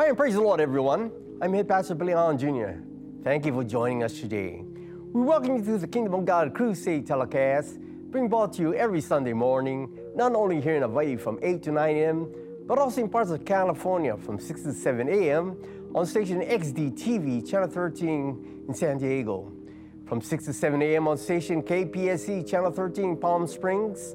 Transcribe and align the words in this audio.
Hi 0.00 0.08
and 0.08 0.16
praise 0.16 0.32
the 0.32 0.40
Lord, 0.40 0.62
everyone. 0.62 1.12
I'm 1.42 1.52
Head 1.52 1.68
Pastor 1.68 1.94
Billy 1.94 2.14
Allen 2.14 2.38
Jr. 2.38 2.80
Thank 3.22 3.44
you 3.44 3.52
for 3.52 3.62
joining 3.62 4.02
us 4.02 4.18
today. 4.18 4.64
We 5.12 5.20
welcome 5.20 5.58
you 5.58 5.62
to 5.62 5.76
the 5.76 5.86
Kingdom 5.86 6.14
of 6.14 6.24
God 6.24 6.54
Crusade 6.54 7.06
telecast, 7.06 7.78
being 8.10 8.26
brought 8.26 8.54
to 8.54 8.62
you 8.62 8.72
every 8.72 9.02
Sunday 9.02 9.34
morning, 9.34 9.94
not 10.14 10.34
only 10.34 10.58
here 10.58 10.74
in 10.74 10.80
Hawaii 10.80 11.16
from 11.16 11.38
8 11.42 11.62
to 11.64 11.72
9 11.72 11.96
a.m., 11.96 12.34
but 12.66 12.78
also 12.78 13.02
in 13.02 13.10
parts 13.10 13.30
of 13.30 13.44
California 13.44 14.16
from 14.16 14.38
6 14.38 14.62
to 14.62 14.72
7 14.72 15.06
a.m. 15.06 15.54
on 15.94 16.06
station 16.06 16.40
XD-TV, 16.40 17.46
Channel 17.46 17.68
13 17.68 18.64
in 18.68 18.74
San 18.74 18.96
Diego. 18.96 19.52
From 20.06 20.22
6 20.22 20.46
to 20.46 20.54
7 20.54 20.80
a.m. 20.80 21.08
on 21.08 21.18
station 21.18 21.62
KPSC, 21.62 22.48
Channel 22.48 22.70
13 22.70 23.18
Palm 23.18 23.46
Springs. 23.46 24.14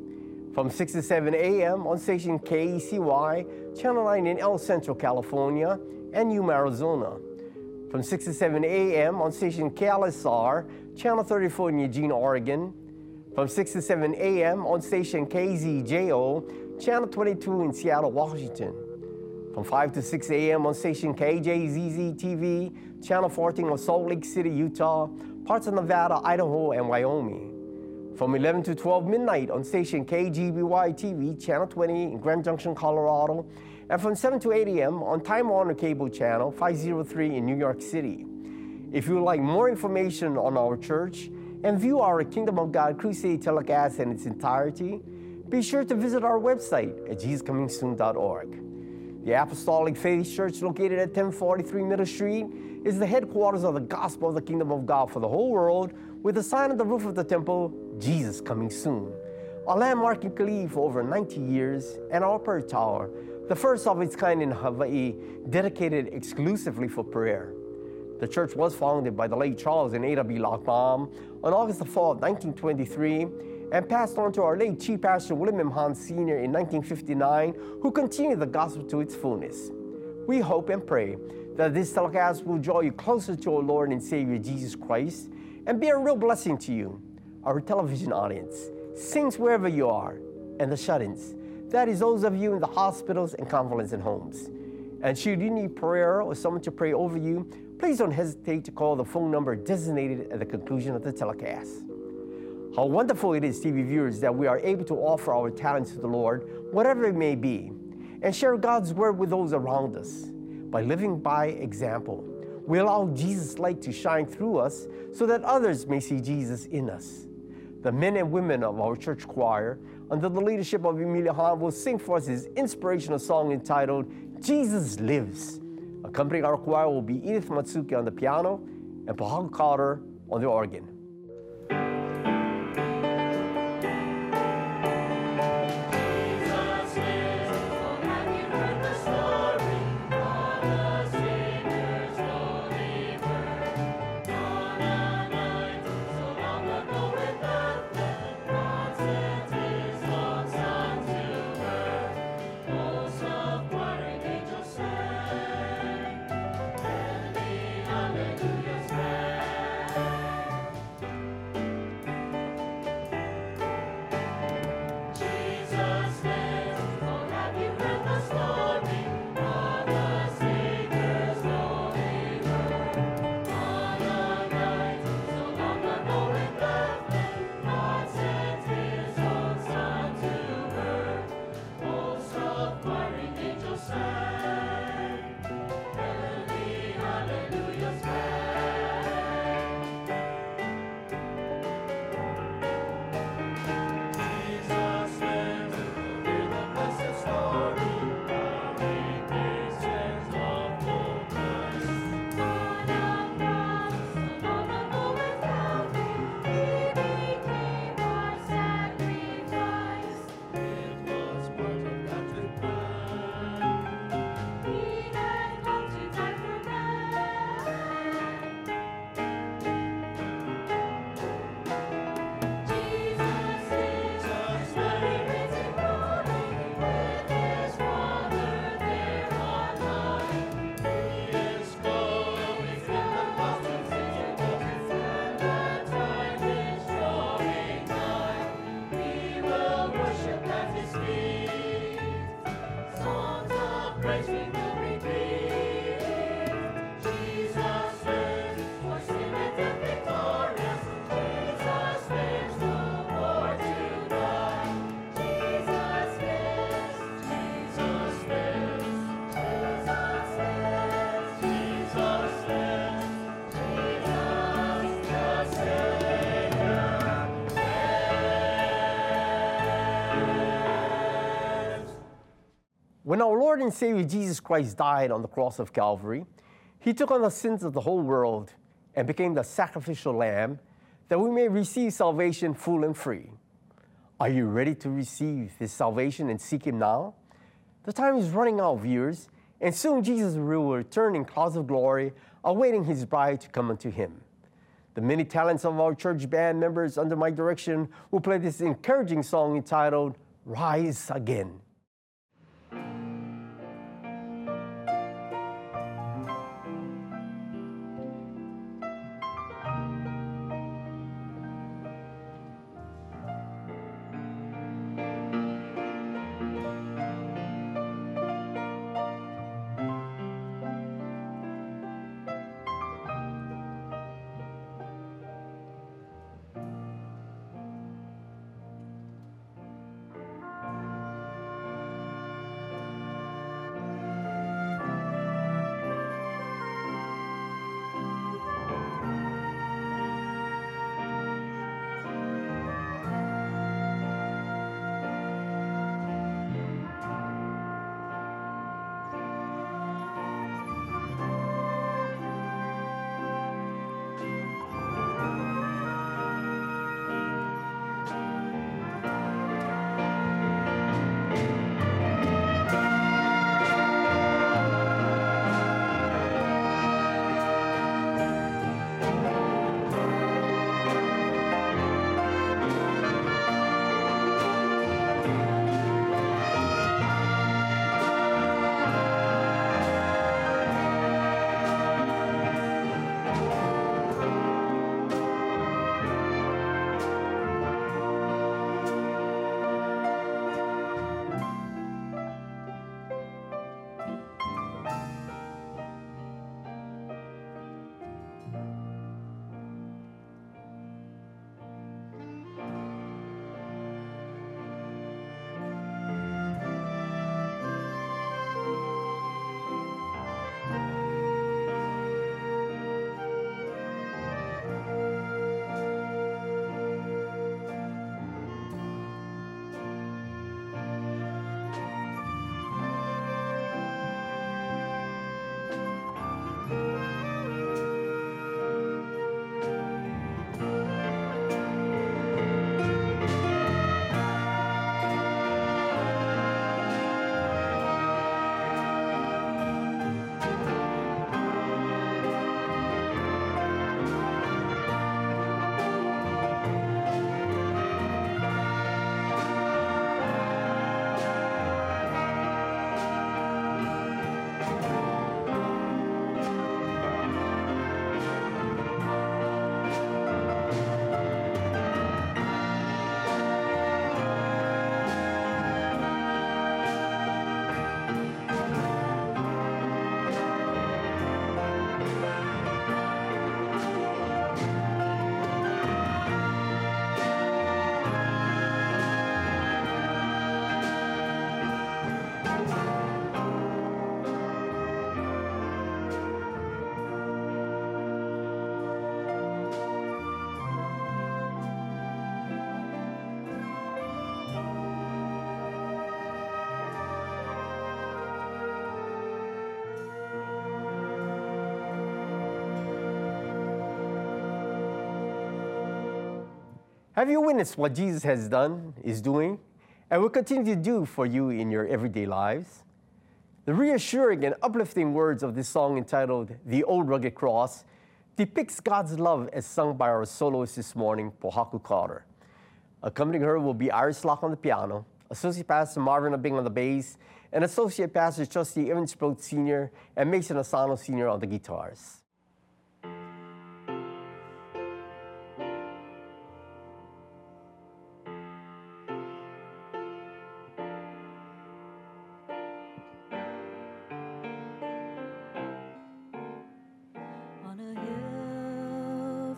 From 0.53 0.69
6 0.69 0.91
to 0.93 1.01
7 1.01 1.33
a.m. 1.33 1.87
on 1.87 1.97
station 1.97 2.37
KECY, 2.37 3.79
Channel 3.79 4.03
9 4.03 4.27
in 4.27 4.37
El 4.37 4.57
Centro, 4.57 4.93
California, 4.93 5.79
and 6.11 6.31
Yuma, 6.31 6.51
Arizona. 6.51 7.17
From 7.89 8.03
6 8.03 8.25
to 8.25 8.33
7 8.33 8.65
a.m. 8.65 9.21
on 9.21 9.31
station 9.31 9.71
KLSR, 9.71 10.97
Channel 10.97 11.23
34 11.23 11.69
in 11.69 11.79
Eugene, 11.79 12.11
Oregon. 12.11 12.73
From 13.33 13.47
6 13.47 13.71
to 13.71 13.81
7 13.81 14.13
a.m. 14.15 14.65
on 14.65 14.81
station 14.81 15.25
KZJO, 15.25 16.81
Channel 16.83 17.07
22 17.07 17.61
in 17.61 17.73
Seattle, 17.73 18.11
Washington. 18.11 18.73
From 19.53 19.63
5 19.63 19.93
to 19.93 20.01
6 20.01 20.31
a.m. 20.31 20.65
on 20.65 20.73
station 20.73 21.13
KJZZ 21.13 22.19
TV, 22.19 23.01
Channel 23.01 23.29
14 23.29 23.69
of 23.69 23.79
Salt 23.79 24.09
Lake 24.09 24.25
City, 24.25 24.49
Utah, 24.49 25.07
parts 25.45 25.67
of 25.67 25.75
Nevada, 25.75 26.19
Idaho, 26.25 26.71
and 26.71 26.89
Wyoming. 26.89 27.50
From 28.15 28.35
11 28.35 28.63
to 28.63 28.75
12 28.75 29.07
midnight 29.07 29.49
on 29.49 29.63
station 29.63 30.05
KGBY 30.05 30.99
TV, 30.99 31.43
Channel 31.43 31.67
20 31.67 32.03
in 32.03 32.17
Grand 32.19 32.43
Junction, 32.43 32.75
Colorado, 32.75 33.45
and 33.89 34.01
from 34.01 34.15
7 34.15 34.39
to 34.41 34.51
8 34.51 34.67
a.m. 34.67 35.01
on 35.01 35.21
Time 35.21 35.49
Warner 35.49 35.73
Cable 35.73 36.09
Channel 36.09 36.51
503 36.51 37.37
in 37.37 37.45
New 37.45 37.57
York 37.57 37.81
City. 37.81 38.25
If 38.91 39.07
you 39.07 39.15
would 39.15 39.23
like 39.23 39.39
more 39.39 39.69
information 39.69 40.37
on 40.37 40.57
our 40.57 40.77
church 40.77 41.29
and 41.63 41.79
view 41.79 41.99
our 41.99 42.23
Kingdom 42.23 42.59
of 42.59 42.71
God 42.71 42.99
Crusade 42.99 43.41
telecast 43.41 43.99
in 43.99 44.11
its 44.11 44.25
entirety, 44.25 45.01
be 45.49 45.61
sure 45.61 45.83
to 45.83 45.95
visit 45.95 46.23
our 46.23 46.39
website 46.39 47.09
at 47.09 47.19
jesuscomingsoon.org. 47.19 49.25
The 49.25 49.33
Apostolic 49.33 49.95
Faith 49.95 50.33
Church, 50.33 50.61
located 50.61 50.99
at 50.99 51.09
1043 51.09 51.83
Middle 51.83 52.05
Street, 52.05 52.47
is 52.83 52.97
the 52.97 53.05
headquarters 53.05 53.63
of 53.63 53.75
the 53.75 53.79
gospel 53.79 54.29
of 54.29 54.35
the 54.35 54.41
kingdom 54.41 54.71
of 54.71 54.85
God 54.85 55.11
for 55.11 55.19
the 55.19 55.27
whole 55.27 55.51
world, 55.51 55.93
with 56.23 56.37
a 56.37 56.43
sign 56.43 56.71
on 56.71 56.77
the 56.77 56.85
roof 56.85 57.05
of 57.05 57.15
the 57.15 57.23
temple, 57.23 57.73
Jesus 58.01 58.41
coming 58.41 58.69
soon. 58.69 59.13
A 59.67 59.77
landmark 59.77 60.23
in 60.23 60.31
Kalihi 60.31 60.69
for 60.71 60.89
over 60.89 61.03
90 61.03 61.39
years, 61.39 61.99
and 62.11 62.23
our 62.23 62.39
prayer 62.39 62.61
tower, 62.61 63.09
the 63.47 63.55
first 63.55 63.85
of 63.85 64.01
its 64.01 64.15
kind 64.15 64.41
in 64.41 64.51
Hawaii, 64.51 65.13
dedicated 65.49 66.09
exclusively 66.11 66.87
for 66.87 67.03
prayer. 67.03 67.53
The 68.19 68.27
church 68.27 68.55
was 68.55 68.75
founded 68.75 69.15
by 69.15 69.27
the 69.27 69.35
late 69.35 69.57
Charles 69.57 69.93
and 69.93 70.03
B. 70.03 70.35
Lochbaum 70.35 71.11
on 71.43 71.53
August 71.53 71.79
the 71.79 71.85
4th, 71.85 72.21
1923, 72.21 73.27
and 73.71 73.87
passed 73.87 74.17
on 74.17 74.31
to 74.33 74.43
our 74.43 74.57
late 74.57 74.79
Chief 74.79 75.01
Pastor 75.01 75.33
William 75.33 75.59
M. 75.59 75.71
Hahn 75.71 75.95
Sr. 75.95 76.39
in 76.39 76.51
1959, 76.51 77.55
who 77.81 77.91
continued 77.91 78.39
the 78.39 78.45
gospel 78.45 78.83
to 78.83 79.01
its 79.01 79.15
fullness. 79.15 79.71
We 80.27 80.39
hope 80.39 80.69
and 80.69 80.85
pray 80.85 81.17
that 81.55 81.73
this 81.73 81.91
telecast 81.93 82.45
will 82.45 82.57
draw 82.57 82.81
you 82.81 82.91
closer 82.91 83.35
to 83.35 83.55
our 83.55 83.63
Lord 83.63 83.91
and 83.91 84.01
Savior 84.01 84.37
Jesus 84.37 84.75
Christ 84.75 85.31
and 85.65 85.79
be 85.79 85.89
a 85.89 85.97
real 85.97 86.15
blessing 86.15 86.57
to 86.59 86.73
you, 86.73 87.01
our 87.43 87.59
television 87.59 88.11
audience, 88.13 88.69
saints 88.95 89.37
wherever 89.39 89.67
you 89.67 89.89
are, 89.89 90.17
and 90.59 90.71
the 90.71 90.77
shut-ins. 90.77 91.35
That 91.71 91.87
is 91.87 91.99
those 91.99 92.23
of 92.23 92.35
you 92.35 92.53
in 92.53 92.59
the 92.59 92.67
hospitals 92.67 93.33
and 93.33 93.49
convalescent 93.49 94.03
homes. 94.03 94.49
And 95.01 95.17
should 95.17 95.41
you 95.41 95.49
need 95.49 95.75
prayer 95.75 96.21
or 96.21 96.35
someone 96.35 96.61
to 96.63 96.71
pray 96.71 96.93
over 96.93 97.17
you, 97.17 97.49
please 97.79 97.97
don't 97.97 98.11
hesitate 98.11 98.63
to 98.65 98.71
call 98.71 98.95
the 98.95 99.05
phone 99.05 99.31
number 99.31 99.55
designated 99.55 100.31
at 100.31 100.39
the 100.39 100.45
conclusion 100.45 100.95
of 100.95 101.03
the 101.03 101.11
telecast. 101.11 101.83
How 102.75 102.85
wonderful 102.85 103.33
it 103.33 103.43
is, 103.43 103.59
TV 103.59 103.85
viewers, 103.85 104.19
that 104.19 104.33
we 104.33 104.47
are 104.47 104.59
able 104.59 104.85
to 104.85 104.95
offer 104.95 105.33
our 105.33 105.49
talents 105.49 105.91
to 105.91 105.99
the 105.99 106.07
Lord, 106.07 106.47
whatever 106.71 107.05
it 107.05 107.15
may 107.15 107.35
be, 107.35 107.71
and 108.21 108.35
share 108.35 108.55
God's 108.57 108.93
word 108.93 109.17
with 109.17 109.29
those 109.29 109.51
around 109.51 109.95
us. 109.97 110.25
By 110.69 110.83
living 110.83 111.19
by 111.19 111.47
example, 111.47 112.23
we 112.67 112.79
allow 112.79 113.07
Jesus' 113.07 113.57
light 113.59 113.81
to 113.81 113.91
shine 113.91 114.25
through 114.25 114.59
us 114.59 114.87
so 115.11 115.25
that 115.25 115.43
others 115.43 115.87
may 115.87 115.99
see 115.99 116.21
Jesus 116.21 116.65
in 116.67 116.89
us. 116.89 117.25
The 117.81 117.91
men 117.91 118.17
and 118.17 118.31
women 118.31 118.63
of 118.63 118.79
our 118.79 118.95
church 118.95 119.27
choir, 119.27 119.79
under 120.11 120.29
the 120.29 120.39
leadership 120.39 120.85
of 120.85 120.99
Emilia 120.99 121.33
Hahn, 121.33 121.59
will 121.59 121.71
sing 121.71 121.97
for 121.97 122.17
us 122.17 122.27
his 122.27 122.45
inspirational 122.55 123.17
song 123.17 123.51
entitled 123.51 124.11
Jesus 124.41 124.99
Lives. 124.99 125.59
Accompanying 126.03 126.45
our 126.45 126.57
choir 126.57 126.87
will 126.89 127.01
be 127.01 127.17
Edith 127.17 127.49
Matsuki 127.49 127.97
on 127.97 128.05
the 128.05 128.11
piano 128.11 128.61
and 129.07 129.17
Paul 129.17 129.49
Carter 129.49 130.01
on 130.29 130.41
the 130.41 130.47
organ. 130.47 131.00
Lord 273.51 273.63
and 273.63 273.73
Savior 273.73 274.05
Jesus 274.05 274.39
Christ 274.39 274.77
died 274.77 275.11
on 275.11 275.21
the 275.21 275.27
cross 275.27 275.59
of 275.59 275.73
Calvary, 275.73 276.25
he 276.79 276.93
took 276.93 277.11
on 277.11 277.21
the 277.21 277.29
sins 277.29 277.65
of 277.65 277.73
the 277.73 277.81
whole 277.81 277.99
world 277.99 278.53
and 278.95 279.05
became 279.05 279.33
the 279.33 279.43
sacrificial 279.43 280.13
lamb 280.13 280.57
that 281.09 281.19
we 281.19 281.29
may 281.29 281.49
receive 281.49 281.91
salvation 281.91 282.53
full 282.53 282.85
and 282.85 282.95
free. 282.95 283.29
Are 284.21 284.29
you 284.29 284.45
ready 284.45 284.73
to 284.75 284.89
receive 284.89 285.51
this 285.59 285.73
salvation 285.73 286.29
and 286.29 286.39
seek 286.39 286.65
Him 286.65 286.79
now? 286.79 287.15
The 287.83 287.91
time 287.91 288.15
is 288.15 288.29
running 288.29 288.61
out, 288.61 288.79
viewers, 288.79 289.27
and 289.59 289.75
soon 289.75 290.01
Jesus 290.01 290.35
will 290.35 290.71
return 290.71 291.13
in 291.17 291.25
clouds 291.25 291.57
of 291.57 291.67
glory, 291.67 292.13
awaiting 292.45 292.85
His 292.85 293.03
bride 293.03 293.41
to 293.41 293.49
come 293.49 293.69
unto 293.69 293.91
Him. 293.91 294.21
The 294.93 295.01
many 295.01 295.25
talents 295.25 295.65
of 295.65 295.77
our 295.77 295.93
church 295.93 296.29
band 296.29 296.57
members 296.57 296.97
under 296.97 297.17
my 297.17 297.31
direction 297.31 297.89
will 298.11 298.21
play 298.21 298.37
this 298.37 298.61
encouraging 298.61 299.23
song 299.23 299.57
entitled 299.57 300.17
Rise 300.45 301.11
Again. 301.13 301.59
Have 507.21 507.29
you 507.29 507.39
witnessed 507.39 507.77
what 507.77 507.93
Jesus 507.93 508.23
has 508.23 508.49
done, 508.49 508.95
is 509.03 509.21
doing, 509.21 509.59
and 510.09 510.23
will 510.23 510.29
continue 510.31 510.73
to 510.73 510.75
do 510.75 511.05
for 511.05 511.27
you 511.27 511.51
in 511.51 511.69
your 511.69 511.85
everyday 511.85 512.25
lives? 512.25 512.83
The 513.65 513.75
reassuring 513.75 514.43
and 514.43 514.55
uplifting 514.63 515.13
words 515.13 515.43
of 515.43 515.53
this 515.53 515.69
song 515.69 515.99
entitled 515.99 516.55
The 516.65 516.83
Old 516.83 517.07
Rugged 517.07 517.35
Cross 517.35 517.85
depicts 518.37 518.79
God's 518.79 519.19
love 519.19 519.51
as 519.53 519.67
sung 519.67 519.97
by 519.97 520.09
our 520.09 520.25
soloist 520.25 520.77
this 520.77 520.95
morning, 520.95 521.31
Pohaku 521.39 521.83
Carter. 521.83 522.25
Accompanying 523.03 523.43
her 523.43 523.59
will 523.59 523.75
be 523.75 523.91
Iris 523.91 524.25
Locke 524.25 524.41
on 524.41 524.49
the 524.49 524.57
piano, 524.57 525.05
Associate 525.29 525.67
Pastor 525.67 525.99
Marvin 525.99 526.33
Abing 526.33 526.57
on 526.57 526.63
the 526.63 526.71
bass, 526.71 527.19
and 527.53 527.63
Associate 527.63 528.11
Pastor 528.11 528.47
Trustee 528.47 528.89
Evan 528.89 529.05
Sproat 529.05 529.43
Sr. 529.43 529.91
and 530.15 530.31
Mason 530.31 530.57
Asano 530.57 530.95
Sr. 530.95 531.27
on 531.27 531.39
the 531.39 531.45
guitars. 531.45 532.20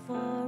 Did. 0.07 0.43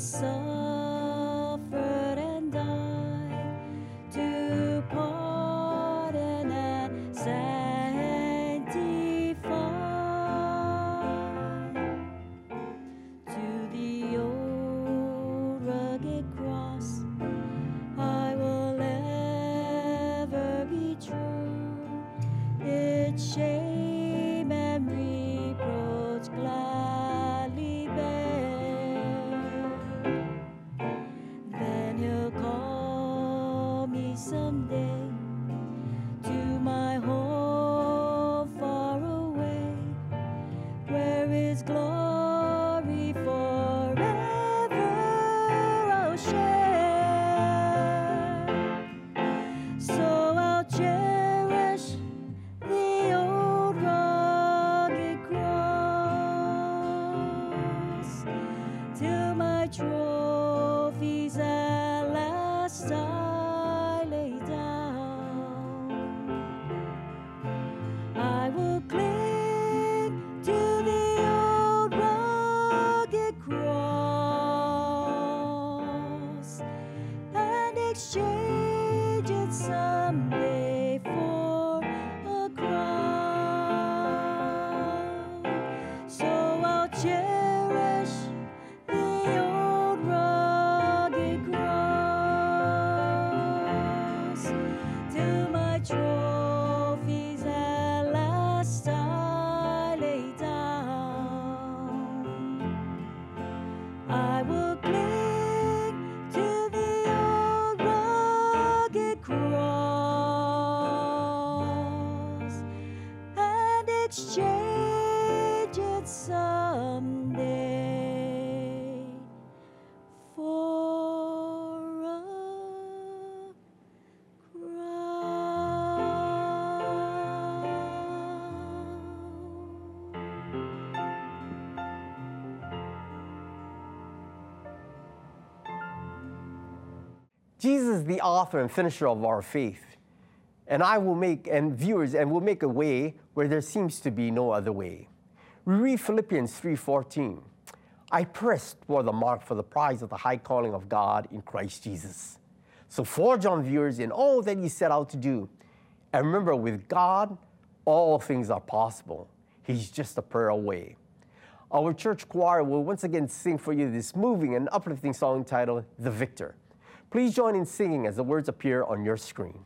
Jesus 0.00 0.59
Jesus 137.60 137.98
is 137.98 138.04
the 138.04 138.22
author 138.22 138.58
and 138.58 138.72
finisher 138.72 139.06
of 139.06 139.22
our 139.22 139.42
faith. 139.42 139.84
And 140.66 140.82
I 140.82 140.96
will 140.96 141.14
make, 141.14 141.46
and 141.46 141.76
viewers, 141.76 142.14
and 142.14 142.30
will 142.30 142.40
make 142.40 142.62
a 142.62 142.68
way 142.68 143.16
where 143.34 143.48
there 143.48 143.60
seems 143.60 144.00
to 144.00 144.10
be 144.10 144.30
no 144.30 144.50
other 144.50 144.72
way. 144.72 145.08
We 145.66 145.74
read 145.74 146.00
Philippians 146.00 146.58
3:14. 146.58 147.42
I 148.10 148.24
press 148.24 148.76
toward 148.86 149.04
the 149.04 149.12
mark 149.12 149.42
for 149.42 149.54
the 149.54 149.62
prize 149.62 150.00
of 150.00 150.08
the 150.08 150.16
high 150.16 150.38
calling 150.38 150.72
of 150.72 150.88
God 150.88 151.28
in 151.30 151.42
Christ 151.42 151.84
Jesus. 151.84 152.38
So 152.88 153.04
forge 153.04 153.44
on, 153.44 153.62
viewers, 153.62 153.98
in 153.98 154.10
all 154.10 154.40
that 154.42 154.56
you 154.56 154.70
set 154.70 154.90
out 154.90 155.10
to 155.10 155.18
do. 155.18 155.50
And 156.14 156.26
remember, 156.26 156.56
with 156.56 156.88
God, 156.88 157.36
all 157.84 158.18
things 158.18 158.48
are 158.48 158.60
possible. 158.60 159.28
He's 159.62 159.90
just 159.90 160.16
a 160.16 160.22
prayer 160.22 160.48
away. 160.48 160.96
Our 161.70 161.92
church 161.92 162.26
choir 162.26 162.64
will 162.64 162.82
once 162.82 163.04
again 163.04 163.28
sing 163.28 163.58
for 163.58 163.74
you 163.74 163.90
this 163.90 164.16
moving 164.16 164.54
and 164.54 164.68
uplifting 164.72 165.12
song 165.12 165.44
titled 165.44 165.84
The 165.98 166.10
Victor. 166.10 166.54
Please 167.10 167.34
join 167.34 167.56
in 167.56 167.66
singing 167.66 168.06
as 168.06 168.14
the 168.16 168.22
words 168.22 168.48
appear 168.48 168.84
on 168.84 169.04
your 169.04 169.16
screen. 169.16 169.64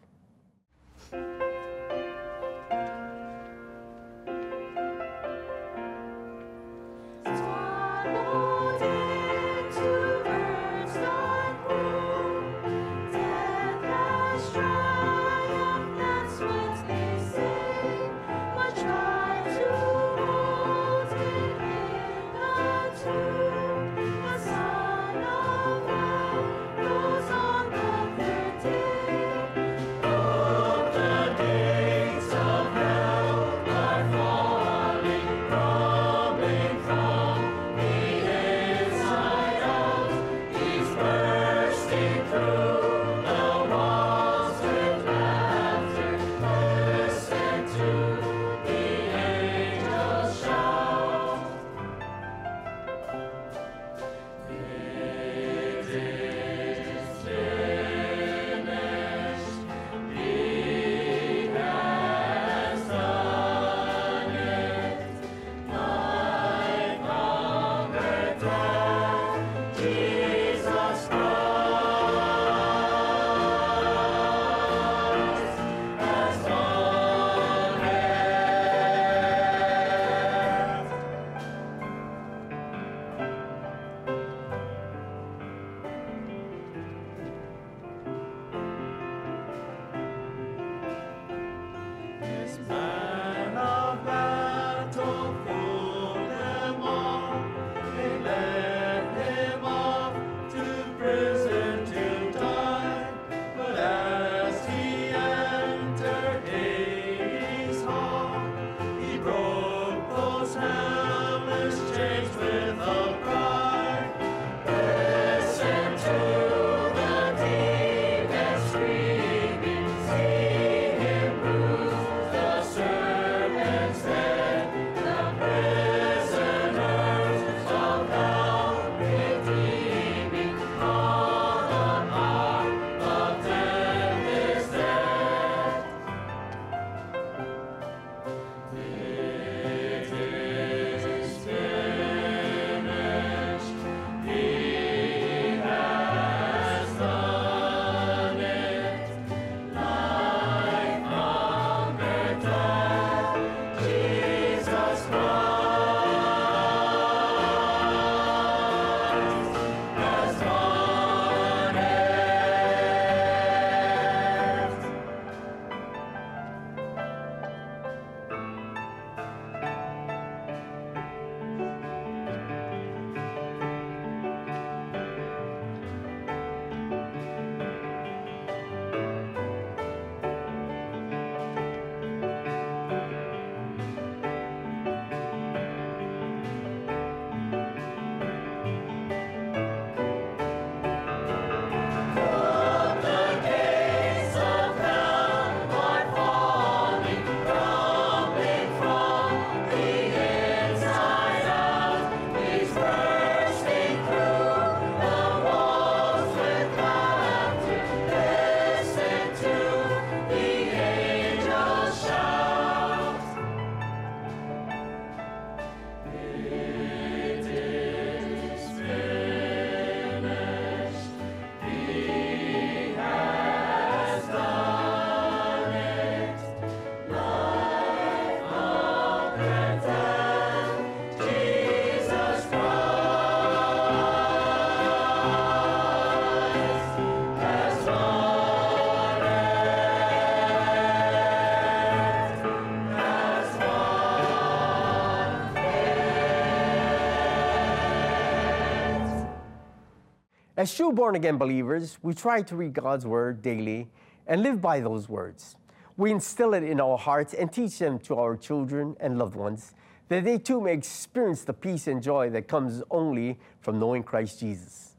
As 250.64 250.74
true 250.74 250.92
born 250.92 251.14
again 251.14 251.36
believers, 251.36 251.98
we 252.02 252.14
try 252.14 252.40
to 252.40 252.56
read 252.56 252.72
God's 252.72 253.04
word 253.04 253.42
daily 253.42 253.86
and 254.26 254.42
live 254.42 254.62
by 254.62 254.80
those 254.80 255.10
words. 255.10 255.56
We 255.98 256.10
instill 256.10 256.54
it 256.54 256.62
in 256.62 256.80
our 256.80 256.96
hearts 256.96 257.34
and 257.34 257.52
teach 257.52 257.78
them 257.78 257.98
to 257.98 258.16
our 258.16 258.34
children 258.34 258.96
and 258.98 259.18
loved 259.18 259.36
ones 259.36 259.74
that 260.08 260.24
they 260.24 260.38
too 260.38 260.62
may 260.62 260.72
experience 260.72 261.44
the 261.44 261.52
peace 261.52 261.86
and 261.86 262.02
joy 262.02 262.30
that 262.30 262.48
comes 262.48 262.82
only 262.90 263.38
from 263.60 263.78
knowing 263.78 264.02
Christ 264.02 264.40
Jesus. 264.40 264.94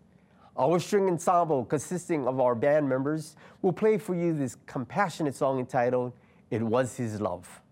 Our 0.56 0.80
string 0.80 1.10
ensemble, 1.10 1.66
consisting 1.66 2.28
of 2.28 2.40
our 2.40 2.54
band 2.54 2.88
members, 2.88 3.36
will 3.64 3.74
play 3.74 3.98
for 3.98 4.14
you 4.14 4.36
this 4.36 4.58
compassionate 4.68 5.34
song 5.34 5.58
entitled, 5.58 6.14
It 6.52 6.62
Was 6.62 6.96
His 6.96 7.20
Love. 7.20 7.64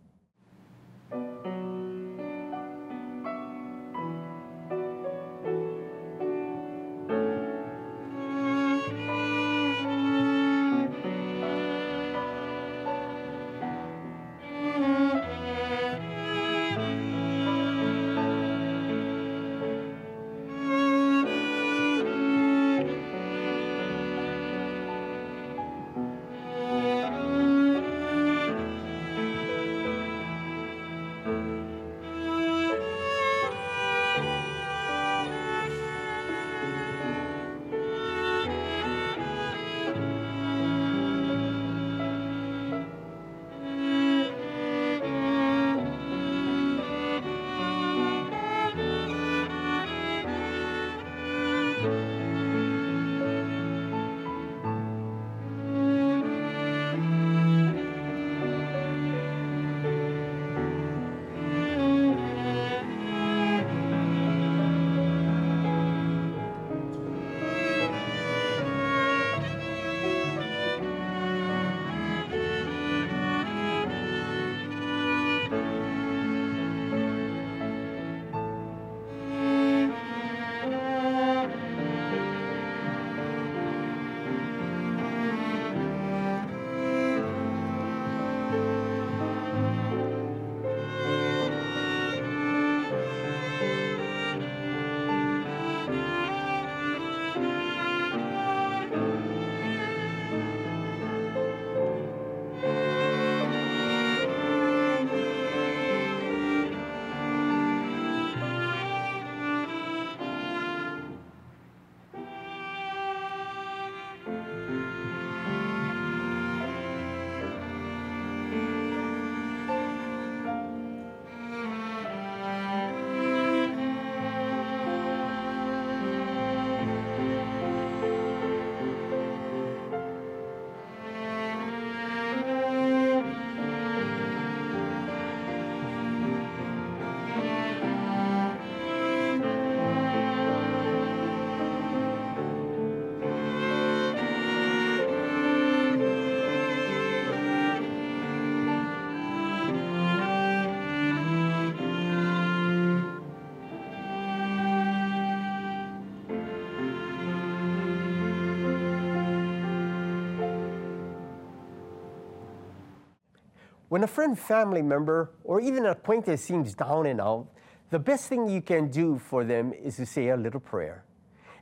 When 163.94 164.04
a 164.04 164.08
friend, 164.08 164.40
family 164.40 164.82
member, 164.82 165.30
or 165.44 165.62
even 165.62 165.86
an 165.86 165.92
acquaintance 165.92 166.42
seems 166.42 166.74
down 166.74 167.06
and 167.06 167.22
out, 167.22 167.46
the 167.92 168.00
best 168.00 168.28
thing 168.28 168.50
you 168.50 168.60
can 168.60 168.90
do 168.90 169.20
for 169.20 169.46
them 169.46 169.72
is 169.72 169.98
to 169.98 170.06
say 170.08 170.30
a 170.30 170.36
little 170.36 170.60
prayer. 170.60 171.06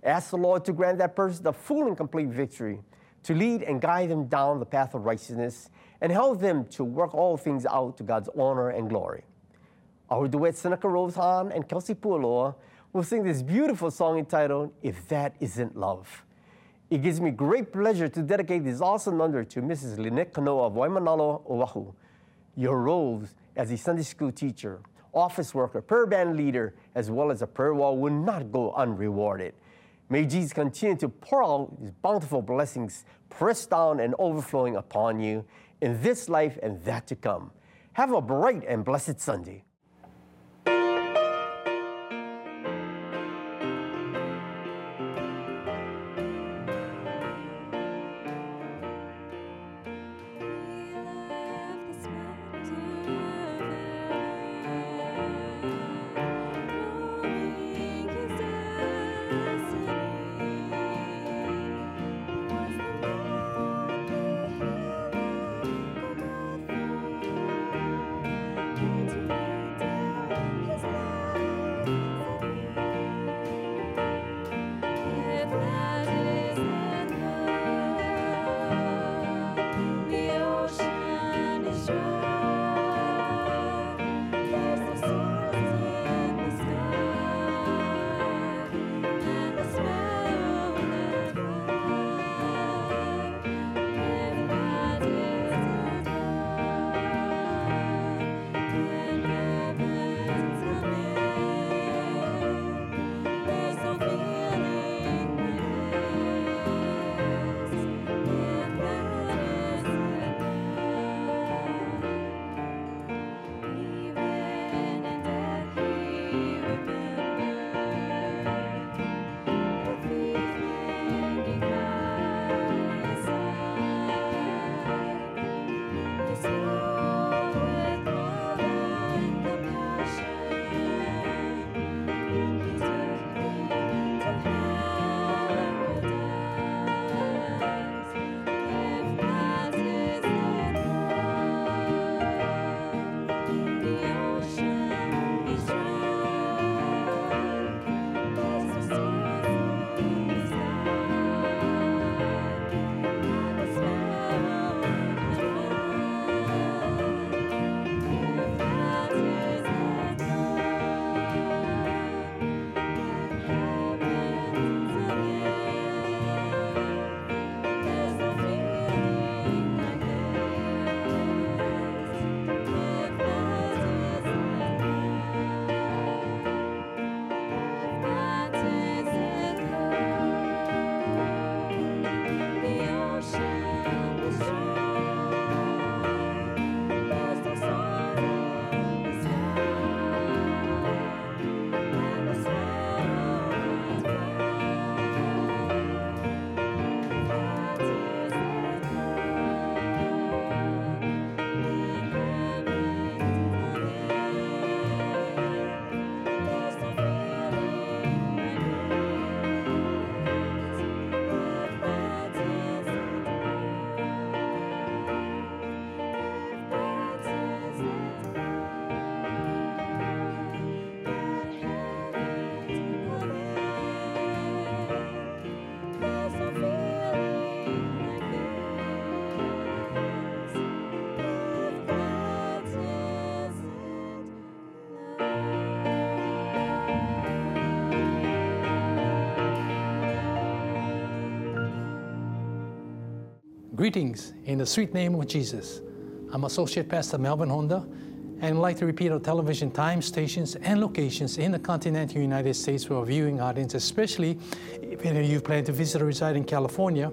Ask 0.01 0.29
the 0.29 0.37
Lord 0.37 0.63
to 0.63 0.71
grant 0.71 0.99
that 0.99 1.13
person 1.13 1.43
the 1.43 1.51
full 1.51 1.87
and 1.87 1.97
complete 1.97 2.29
victory, 2.29 2.79
to 3.23 3.35
lead 3.35 3.63
and 3.63 3.81
guide 3.81 4.11
them 4.11 4.27
down 4.27 4.59
the 4.59 4.65
path 4.65 4.95
of 4.95 5.03
righteousness, 5.03 5.69
and 5.99 6.09
help 6.09 6.39
them 6.39 6.63
to 6.67 6.85
work 6.85 7.13
all 7.13 7.35
things 7.35 7.65
out 7.65 7.97
to 7.97 8.03
God's 8.03 8.29
honor 8.39 8.69
and 8.69 8.87
glory. 8.87 9.25
Our 10.09 10.29
duet 10.29 10.55
Seneca 10.55 10.87
Rose 10.87 11.15
Hahn 11.15 11.51
and 11.51 11.67
Kelsey 11.67 11.95
Pualoa 11.95 12.55
will 12.93 13.03
sing 13.03 13.23
this 13.23 13.41
beautiful 13.41 13.91
song 13.91 14.17
entitled, 14.19 14.71
If 14.81 15.05
That 15.09 15.35
Isn't 15.41 15.75
Love. 15.75 16.23
It 16.89 17.01
gives 17.01 17.19
me 17.19 17.31
great 17.31 17.73
pleasure 17.73 18.07
to 18.07 18.21
dedicate 18.21 18.63
this 18.63 18.79
awesome 18.79 19.17
number 19.17 19.43
to 19.43 19.61
Mrs. 19.61 19.97
Lynette 19.97 20.33
Kanoa 20.33 20.67
of 20.67 20.73
Waimanalo, 20.75 21.41
Oahu. 21.49 21.93
Your 22.55 22.81
roles 22.81 23.35
as 23.55 23.71
a 23.71 23.77
Sunday 23.77 24.03
school 24.03 24.31
teacher, 24.31 24.81
office 25.13 25.53
worker, 25.53 25.81
prayer 25.81 26.05
band 26.05 26.37
leader, 26.37 26.75
as 26.95 27.09
well 27.09 27.31
as 27.31 27.41
a 27.41 27.47
prayer 27.47 27.73
wall 27.73 27.97
will 27.97 28.13
not 28.13 28.51
go 28.51 28.73
unrewarded. 28.73 29.53
May 30.09 30.25
Jesus 30.25 30.51
continue 30.51 30.97
to 30.97 31.09
pour 31.09 31.43
out 31.43 31.77
his 31.81 31.91
bountiful 31.91 32.41
blessings, 32.41 33.05
pressed 33.29 33.69
down 33.69 34.01
and 34.01 34.13
overflowing 34.19 34.75
upon 34.75 35.21
you 35.21 35.45
in 35.79 36.01
this 36.01 36.27
life 36.27 36.59
and 36.61 36.83
that 36.83 37.07
to 37.07 37.15
come. 37.15 37.51
Have 37.93 38.11
a 38.11 38.21
bright 38.21 38.63
and 38.67 38.83
blessed 38.83 39.19
Sunday. 39.19 39.63
Greetings 243.81 244.33
in 244.45 244.59
the 244.59 244.65
sweet 244.67 244.93
name 244.93 245.15
of 245.15 245.25
Jesus. 245.25 245.81
I'm 246.31 246.43
Associate 246.43 246.87
Pastor 246.87 247.17
Melvin 247.17 247.49
Honda 247.49 247.83
and 248.39 248.55
would 248.55 248.61
like 248.61 248.77
to 248.77 248.85
repeat 248.85 249.11
our 249.11 249.17
television 249.17 249.71
time 249.71 250.03
stations, 250.03 250.55
and 250.57 250.79
locations 250.79 251.39
in 251.39 251.51
the 251.51 251.57
continental 251.57 252.21
United 252.21 252.53
States 252.53 252.83
for 252.83 252.97
our 252.97 253.05
viewing 253.05 253.41
audience, 253.41 253.73
especially 253.73 254.37
if 254.83 255.03
you 255.03 255.41
plan 255.41 255.63
to 255.63 255.71
visit 255.71 255.99
or 255.99 256.05
reside 256.05 256.35
in 256.35 256.43
California. 256.43 257.11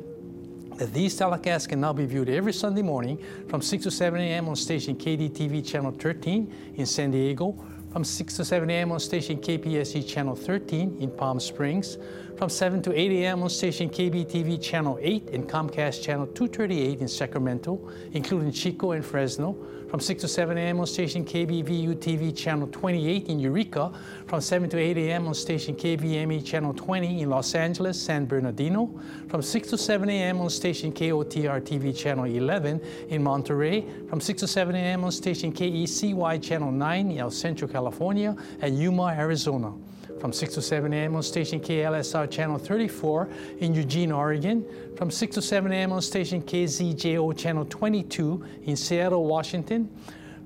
That 0.74 0.92
these 0.92 1.18
telecasts 1.18 1.66
can 1.66 1.80
now 1.80 1.94
be 1.94 2.04
viewed 2.04 2.28
every 2.28 2.52
Sunday 2.52 2.82
morning 2.82 3.18
from 3.48 3.62
6 3.62 3.84
to 3.84 3.90
7 3.90 4.20
a.m. 4.20 4.46
on 4.50 4.54
station 4.54 4.94
KDTV 4.94 5.66
channel 5.66 5.92
13 5.92 6.74
in 6.74 6.84
San 6.84 7.10
Diego, 7.12 7.64
from 7.92 8.04
6 8.04 8.36
to 8.36 8.44
7 8.44 8.68
a.m. 8.70 8.92
on 8.92 9.00
station 9.00 9.38
KPSC 9.38 10.06
channel 10.06 10.34
13 10.34 10.98
in 11.00 11.10
Palm 11.10 11.40
Springs, 11.40 11.98
from 12.36 12.48
7 12.48 12.82
to 12.82 12.92
8 12.94 13.10
a.m. 13.22 13.42
on 13.42 13.48
station 13.48 13.88
KBTV 13.88 14.62
channel 14.62 14.98
8 15.00 15.30
and 15.30 15.48
Comcast 15.48 16.02
channel 16.02 16.26
238 16.26 17.00
in 17.00 17.08
Sacramento, 17.08 17.80
including 18.12 18.52
Chico 18.52 18.92
and 18.92 19.04
Fresno, 19.04 19.56
from 19.88 20.00
6 20.00 20.20
to 20.22 20.28
7 20.28 20.58
a.m. 20.58 20.80
on 20.80 20.86
station 20.86 21.24
KBVU 21.24 21.96
TV 21.96 22.36
channel 22.36 22.68
28 22.70 23.28
in 23.28 23.40
Eureka, 23.40 23.92
from 24.26 24.40
7 24.40 24.68
to 24.68 24.78
8 24.78 24.98
a.m. 24.98 25.26
on 25.26 25.34
station 25.34 25.74
KVME 25.74 26.44
channel 26.44 26.74
20 26.74 27.22
in 27.22 27.30
Los 27.30 27.54
Angeles, 27.54 28.00
San 28.00 28.26
Bernardino, 28.26 29.00
from 29.28 29.40
6 29.40 29.68
to 29.68 29.78
7 29.78 30.08
a.m. 30.10 30.40
on 30.40 30.50
station 30.50 30.92
KOTR 30.92 31.60
TV 31.62 31.96
channel 31.96 32.24
11 32.24 32.80
in 33.08 33.22
Monterey, 33.22 33.84
from 34.08 34.20
6 34.20 34.40
to 34.40 34.46
7 34.46 34.74
a.m. 34.74 35.04
on 35.04 35.10
station 35.10 35.52
KECY 35.52 36.42
channel 36.42 36.70
9 36.70 37.10
in 37.10 37.18
El 37.18 37.30
Centro, 37.30 37.66
California, 37.66 38.36
and 38.60 38.78
Yuma, 38.78 39.14
Arizona 39.16 39.72
from 40.20 40.32
6 40.32 40.54
to 40.54 40.62
7 40.62 40.92
a.m. 40.92 41.16
on 41.16 41.22
station 41.22 41.60
KLSR 41.60 42.30
channel 42.30 42.58
34 42.58 43.28
in 43.60 43.74
Eugene, 43.74 44.12
Oregon, 44.12 44.64
from 44.96 45.10
6 45.10 45.34
to 45.34 45.42
7 45.42 45.70
a.m. 45.72 45.92
on 45.92 46.02
station 46.02 46.42
KZJO 46.42 47.36
channel 47.36 47.64
22 47.64 48.44
in 48.64 48.76
Seattle, 48.76 49.24
Washington, 49.26 49.88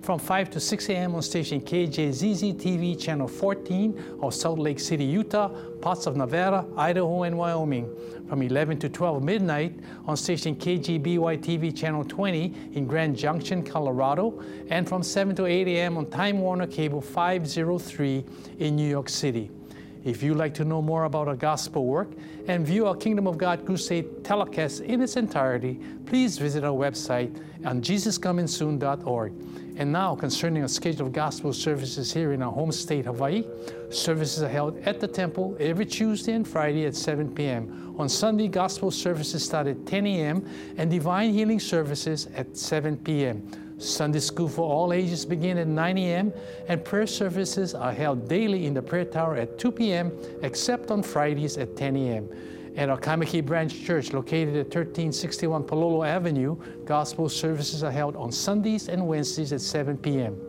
from 0.03 0.19
5 0.19 0.51
to 0.51 0.61
6 0.61 0.89
a.m. 0.89 1.15
on 1.15 1.23
station 1.23 1.61
KJZZ 1.61 2.55
TV 2.57 3.01
channel 3.01 3.29
14 3.29 4.19
of 4.21 4.35
Salt 4.35 4.59
Lake 4.59 4.81
City, 4.81 5.05
Utah, 5.05 5.49
parts 5.81 6.07
of 6.07 6.17
Nevada, 6.17 6.67
Idaho, 6.77 7.23
and 7.23 7.39
Wyoming, 7.39 7.89
from 8.29 8.43
11 8.43 8.81
to 8.81 8.89
12 8.89 9.23
midnight 9.23 9.79
on 10.07 10.17
station 10.17 10.57
KGBY 10.57 11.39
TV 11.39 11.75
channel 11.75 12.05
20 12.05 12.73
in 12.73 12.87
Grand 12.87 13.17
Junction, 13.17 13.63
Colorado, 13.63 14.43
and 14.69 14.89
from 14.89 15.05
7 15.05 15.37
to 15.37 15.47
8 15.47 15.69
a.m. 15.69 15.97
on 15.97 16.07
Time 16.07 16.41
Warner 16.41 16.67
Cable 16.67 17.01
503 17.01 18.25
in 18.59 18.75
New 18.75 18.89
York 18.89 19.09
City. 19.09 19.51
If 20.05 20.23
you'd 20.23 20.37
like 20.37 20.55
to 20.55 20.65
know 20.65 20.83
more 20.83 21.05
about 21.05 21.29
our 21.29 21.37
gospel 21.37 21.87
work 21.87 22.11
and 22.49 22.67
view 22.67 22.87
our 22.87 22.97
Kingdom 22.97 23.27
of 23.27 23.39
God 23.39 23.65
Crusade 23.65 24.25
telecast 24.25 24.81
in 24.81 25.01
its 25.01 25.17
entirety, 25.17 25.81
please 26.07 26.39
visit 26.39 26.65
our 26.65 26.73
website 26.73 27.41
on 27.65 27.81
jesuscomingsoon.org. 27.81 29.33
And 29.77 29.91
now, 29.91 30.15
concerning 30.15 30.63
our 30.63 30.69
schedule 30.69 31.07
of 31.07 31.13
gospel 31.13 31.53
services 31.53 32.13
here 32.13 32.33
in 32.33 32.43
our 32.43 32.53
home 32.53 32.73
state, 32.73 33.07
Hawaii, 33.07 33.45
services 33.91 34.43
are 34.43 34.49
held 34.49 34.77
at 34.79 35.01
the 35.01 35.09
temple 35.09 35.57
every 35.59 35.87
Tuesday 35.87 36.33
and 36.33 36.47
Friday 36.47 36.85
at 36.85 36.95
7 36.95 37.35
p.m. 37.35 37.95
On 37.99 38.09
Sunday, 38.09 38.49
gospel 38.49 38.91
services 38.91 39.45
start 39.45 39.67
at 39.67 39.87
10 39.87 40.07
a.m. 40.07 40.47
and 40.77 40.91
divine 40.91 41.33
healing 41.33 41.61
services 41.61 42.29
at 42.35 42.57
7 42.57 42.97
p.m. 42.99 43.49
Sunday 43.83 44.21
school 44.21 44.49
for 44.49 44.63
all 44.63 44.93
ages 44.93 45.27
begin 45.27 45.59
at 45.59 45.67
9 45.67 45.99
a.m. 45.99 46.33
and 46.69 46.85
prayer 46.85 47.07
services 47.07 47.75
are 47.75 47.93
held 47.93 48.29
daily 48.29 48.67
in 48.67 48.75
the 48.75 48.83
prayer 48.83 49.05
tower 49.05 49.37
at 49.37 49.59
2 49.59 49.73
p.m. 49.73 50.13
except 50.43 50.91
on 50.91 51.03
Fridays 51.03 51.59
at 51.59 51.77
10 51.77 51.97
a.m. 51.97 52.29
At 52.77 52.89
our 52.89 52.99
Kaimuki 52.99 53.45
Branch 53.45 53.85
Church, 53.85 54.13
located 54.13 54.57
at 54.57 54.67
1361 54.67 55.65
Palolo 55.65 56.07
Avenue, 56.07 56.57
gospel 56.85 57.29
services 57.29 57.83
are 57.83 57.91
held 57.91 58.17
on 58.17 58.33
Sundays 58.33 58.89
and 58.89 59.07
Wednesdays 59.07 59.53
at 59.53 59.61
7 59.61 59.99
p.m. 59.99 60.41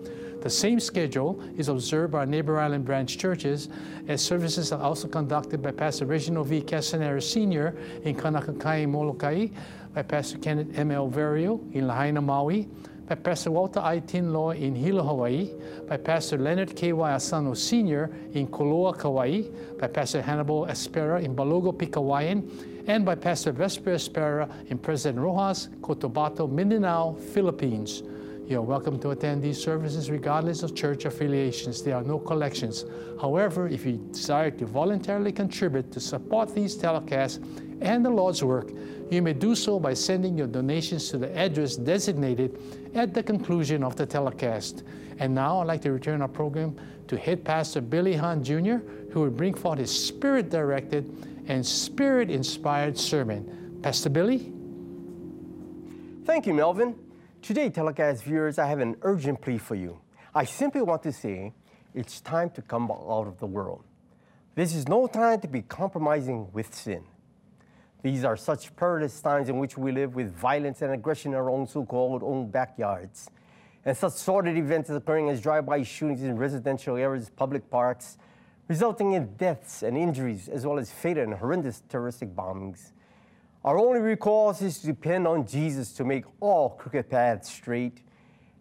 The 0.41 0.50
same 0.50 0.80
schedule 0.80 1.41
is 1.58 1.69
observed 1.69 2.12
by 2.12 2.26
neighbor 2.26 2.60
island 2.60 2.86
branch 2.86 3.17
churches, 3.17 3.69
as 4.08 4.22
services 4.22 4.72
are 4.72 4.82
also 4.82 5.08
conducted 5.08 5.62
by 5.62 5.72
Pastor 5.72 6.06
Reginald 6.06 6.48
V. 6.48 6.62
Casanera 6.62 7.22
Sr. 7.22 7.76
in 8.04 8.15
Kaunakakai, 8.15 8.88
Molokai, 8.88 9.48
by 9.93 10.02
Pastor 10.02 10.38
Kenneth 10.39 10.78
M. 10.78 10.91
L. 10.91 11.10
Verio 11.10 11.62
in 11.74 11.88
Lahaina, 11.88 12.22
Maui, 12.22 12.67
by 13.08 13.16
Pastor 13.16 13.52
Walter 13.52 13.82
I. 13.82 14.00
Tinlaw 14.00 14.58
in 14.58 14.76
Hilo, 14.76 15.04
Hawaii, 15.04 15.52
by 15.88 15.98
Pastor 15.98 16.38
Leonard 16.38 16.76
K. 16.76 16.94
Y. 16.94 17.12
Asano 17.12 17.54
Sr. 17.54 18.10
in 18.34 18.48
Koloa, 18.48 18.98
Kauai, 18.98 19.44
by 19.80 19.88
Pastor 19.88 20.22
Hannibal 20.22 20.68
Espera 20.68 21.22
in 21.22 21.36
Balogo, 21.36 21.74
Pigcawayan, 21.74 22.48
and 22.88 23.06
by 23.06 23.16
Pastor 23.16 23.52
Vesper 23.52 23.92
Espera 23.92 24.50
in 24.70 24.78
President 24.78 25.22
Roxas, 25.22 25.70
Cotabato, 25.82 26.50
Mindanao, 26.50 27.13
Philippines. 27.34 28.04
You 28.48 28.60
are 28.60 28.62
welcome 28.62 29.00
to 29.00 29.12
attend 29.12 29.42
these 29.42 29.62
services 29.62 30.12
regardless 30.12 30.63
of 30.63 30.76
church 30.76 31.06
affiliations. 31.06 31.82
There 31.82 31.96
are 31.96 32.04
no 32.04 32.20
collections. 32.20 32.84
However, 33.20 33.68
if 33.68 33.86
you 33.86 33.98
desire 34.12 34.52
to 34.52 34.66
voluntarily 34.66 35.32
contribute 35.32 35.92
to 35.94 36.02
support 36.02 36.54
these 36.54 36.76
telecasts 36.76 37.39
and 37.84 38.04
the 38.04 38.10
Lord's 38.10 38.43
work, 38.43 38.72
you 39.12 39.22
may 39.22 39.34
do 39.34 39.54
so 39.54 39.80
by 39.80 39.93
sending 39.93 40.38
your 40.38 40.48
donations 40.48 41.10
to 41.10 41.17
the 41.17 41.38
address 41.38 41.76
designated 41.76 42.60
at 42.96 43.13
the 43.13 43.22
conclusion 43.22 43.84
of 43.84 43.96
the 43.96 44.06
telecast. 44.06 44.84
And 45.19 45.36
now 45.36 45.60
I'd 45.60 45.67
like 45.67 45.82
to 45.82 45.91
return 45.91 46.22
our 46.22 46.28
program 46.28 46.76
to 47.08 47.17
Head 47.17 47.43
Pastor 47.43 47.82
Billy 47.82 48.15
Hahn 48.15 48.43
Jr., 48.43 48.78
who 49.12 49.22
will 49.22 49.30
bring 49.30 49.54
forth 49.54 49.80
his 49.80 49.91
spirit 49.91 50.50
directed 50.50 51.06
and 51.48 51.65
spirit 51.65 52.32
inspired 52.32 52.98
sermon. 52.98 53.80
Pastor 53.84 54.10
Billy? 54.10 54.52
Thank 56.26 56.48
you, 56.48 56.54
Melvin. 56.54 56.96
Today, 57.41 57.69
telecast 57.69 58.24
viewers, 58.24 58.58
I 58.58 58.67
have 58.67 58.80
an 58.80 58.96
urgent 59.02 59.41
plea 59.41 59.58
for 59.58 59.76
you. 59.76 60.00
I 60.34 60.46
simply 60.46 60.82
want 60.82 61.04
to 61.04 61.12
say 61.12 61.54
it's 61.93 62.22
time 62.22 62.50
to 62.52 62.62
come 62.62 62.89
out 62.89 63.28
of 63.28 63.38
the 63.39 63.46
world. 63.46 63.84
This 64.56 64.74
is 64.74 64.88
no 64.88 65.08
time 65.08 65.41
to 65.41 65.48
be 65.48 65.62
compromising 65.62 66.52
with 66.54 66.74
sin. 66.74 67.04
These 68.04 68.26
are 68.26 68.36
such 68.36 68.76
perilous 68.76 69.20
times 69.22 69.48
in 69.48 69.58
which 69.58 69.78
we 69.78 69.94
live 69.94 70.13
with 70.13 70.36
violence 70.36 70.82
and 70.82 70.92
aggression 70.92 71.32
in 71.32 71.38
our 71.38 71.50
own 71.50 71.66
so-called 71.66 72.22
own 72.22 72.52
backyards. 72.52 73.30
And 73.86 73.96
such 73.98 74.13
sordid 74.13 74.58
events 74.58 74.89
occurring 74.89 75.30
as 75.30 75.42
drive-by 75.42 75.84
shootings 75.84 76.22
in 76.22 76.38
residential 76.38 76.98
areas, 76.98 77.30
public 77.30 77.70
parks, 77.70 78.18
resulting 78.68 79.13
in 79.13 79.36
deaths 79.36 79.84
and 79.84 79.98
injuries, 79.98 80.50
as 80.50 80.66
well 80.66 80.80
as 80.80 80.92
fatal 80.92 81.24
and 81.24 81.34
horrendous 81.34 81.82
terroristic 81.88 82.36
bombings. 82.36 82.92
Our 83.63 83.80
only 83.80 84.02
recourse 84.02 84.62
is 84.62 84.80
to 84.80 84.88
depend 84.88 85.26
on 85.26 85.48
Jesus 85.48 85.94
to 85.94 86.04
make 86.04 86.26
all 86.42 86.72
crooked 86.72 87.10
paths 87.10 87.50
straight 87.50 88.02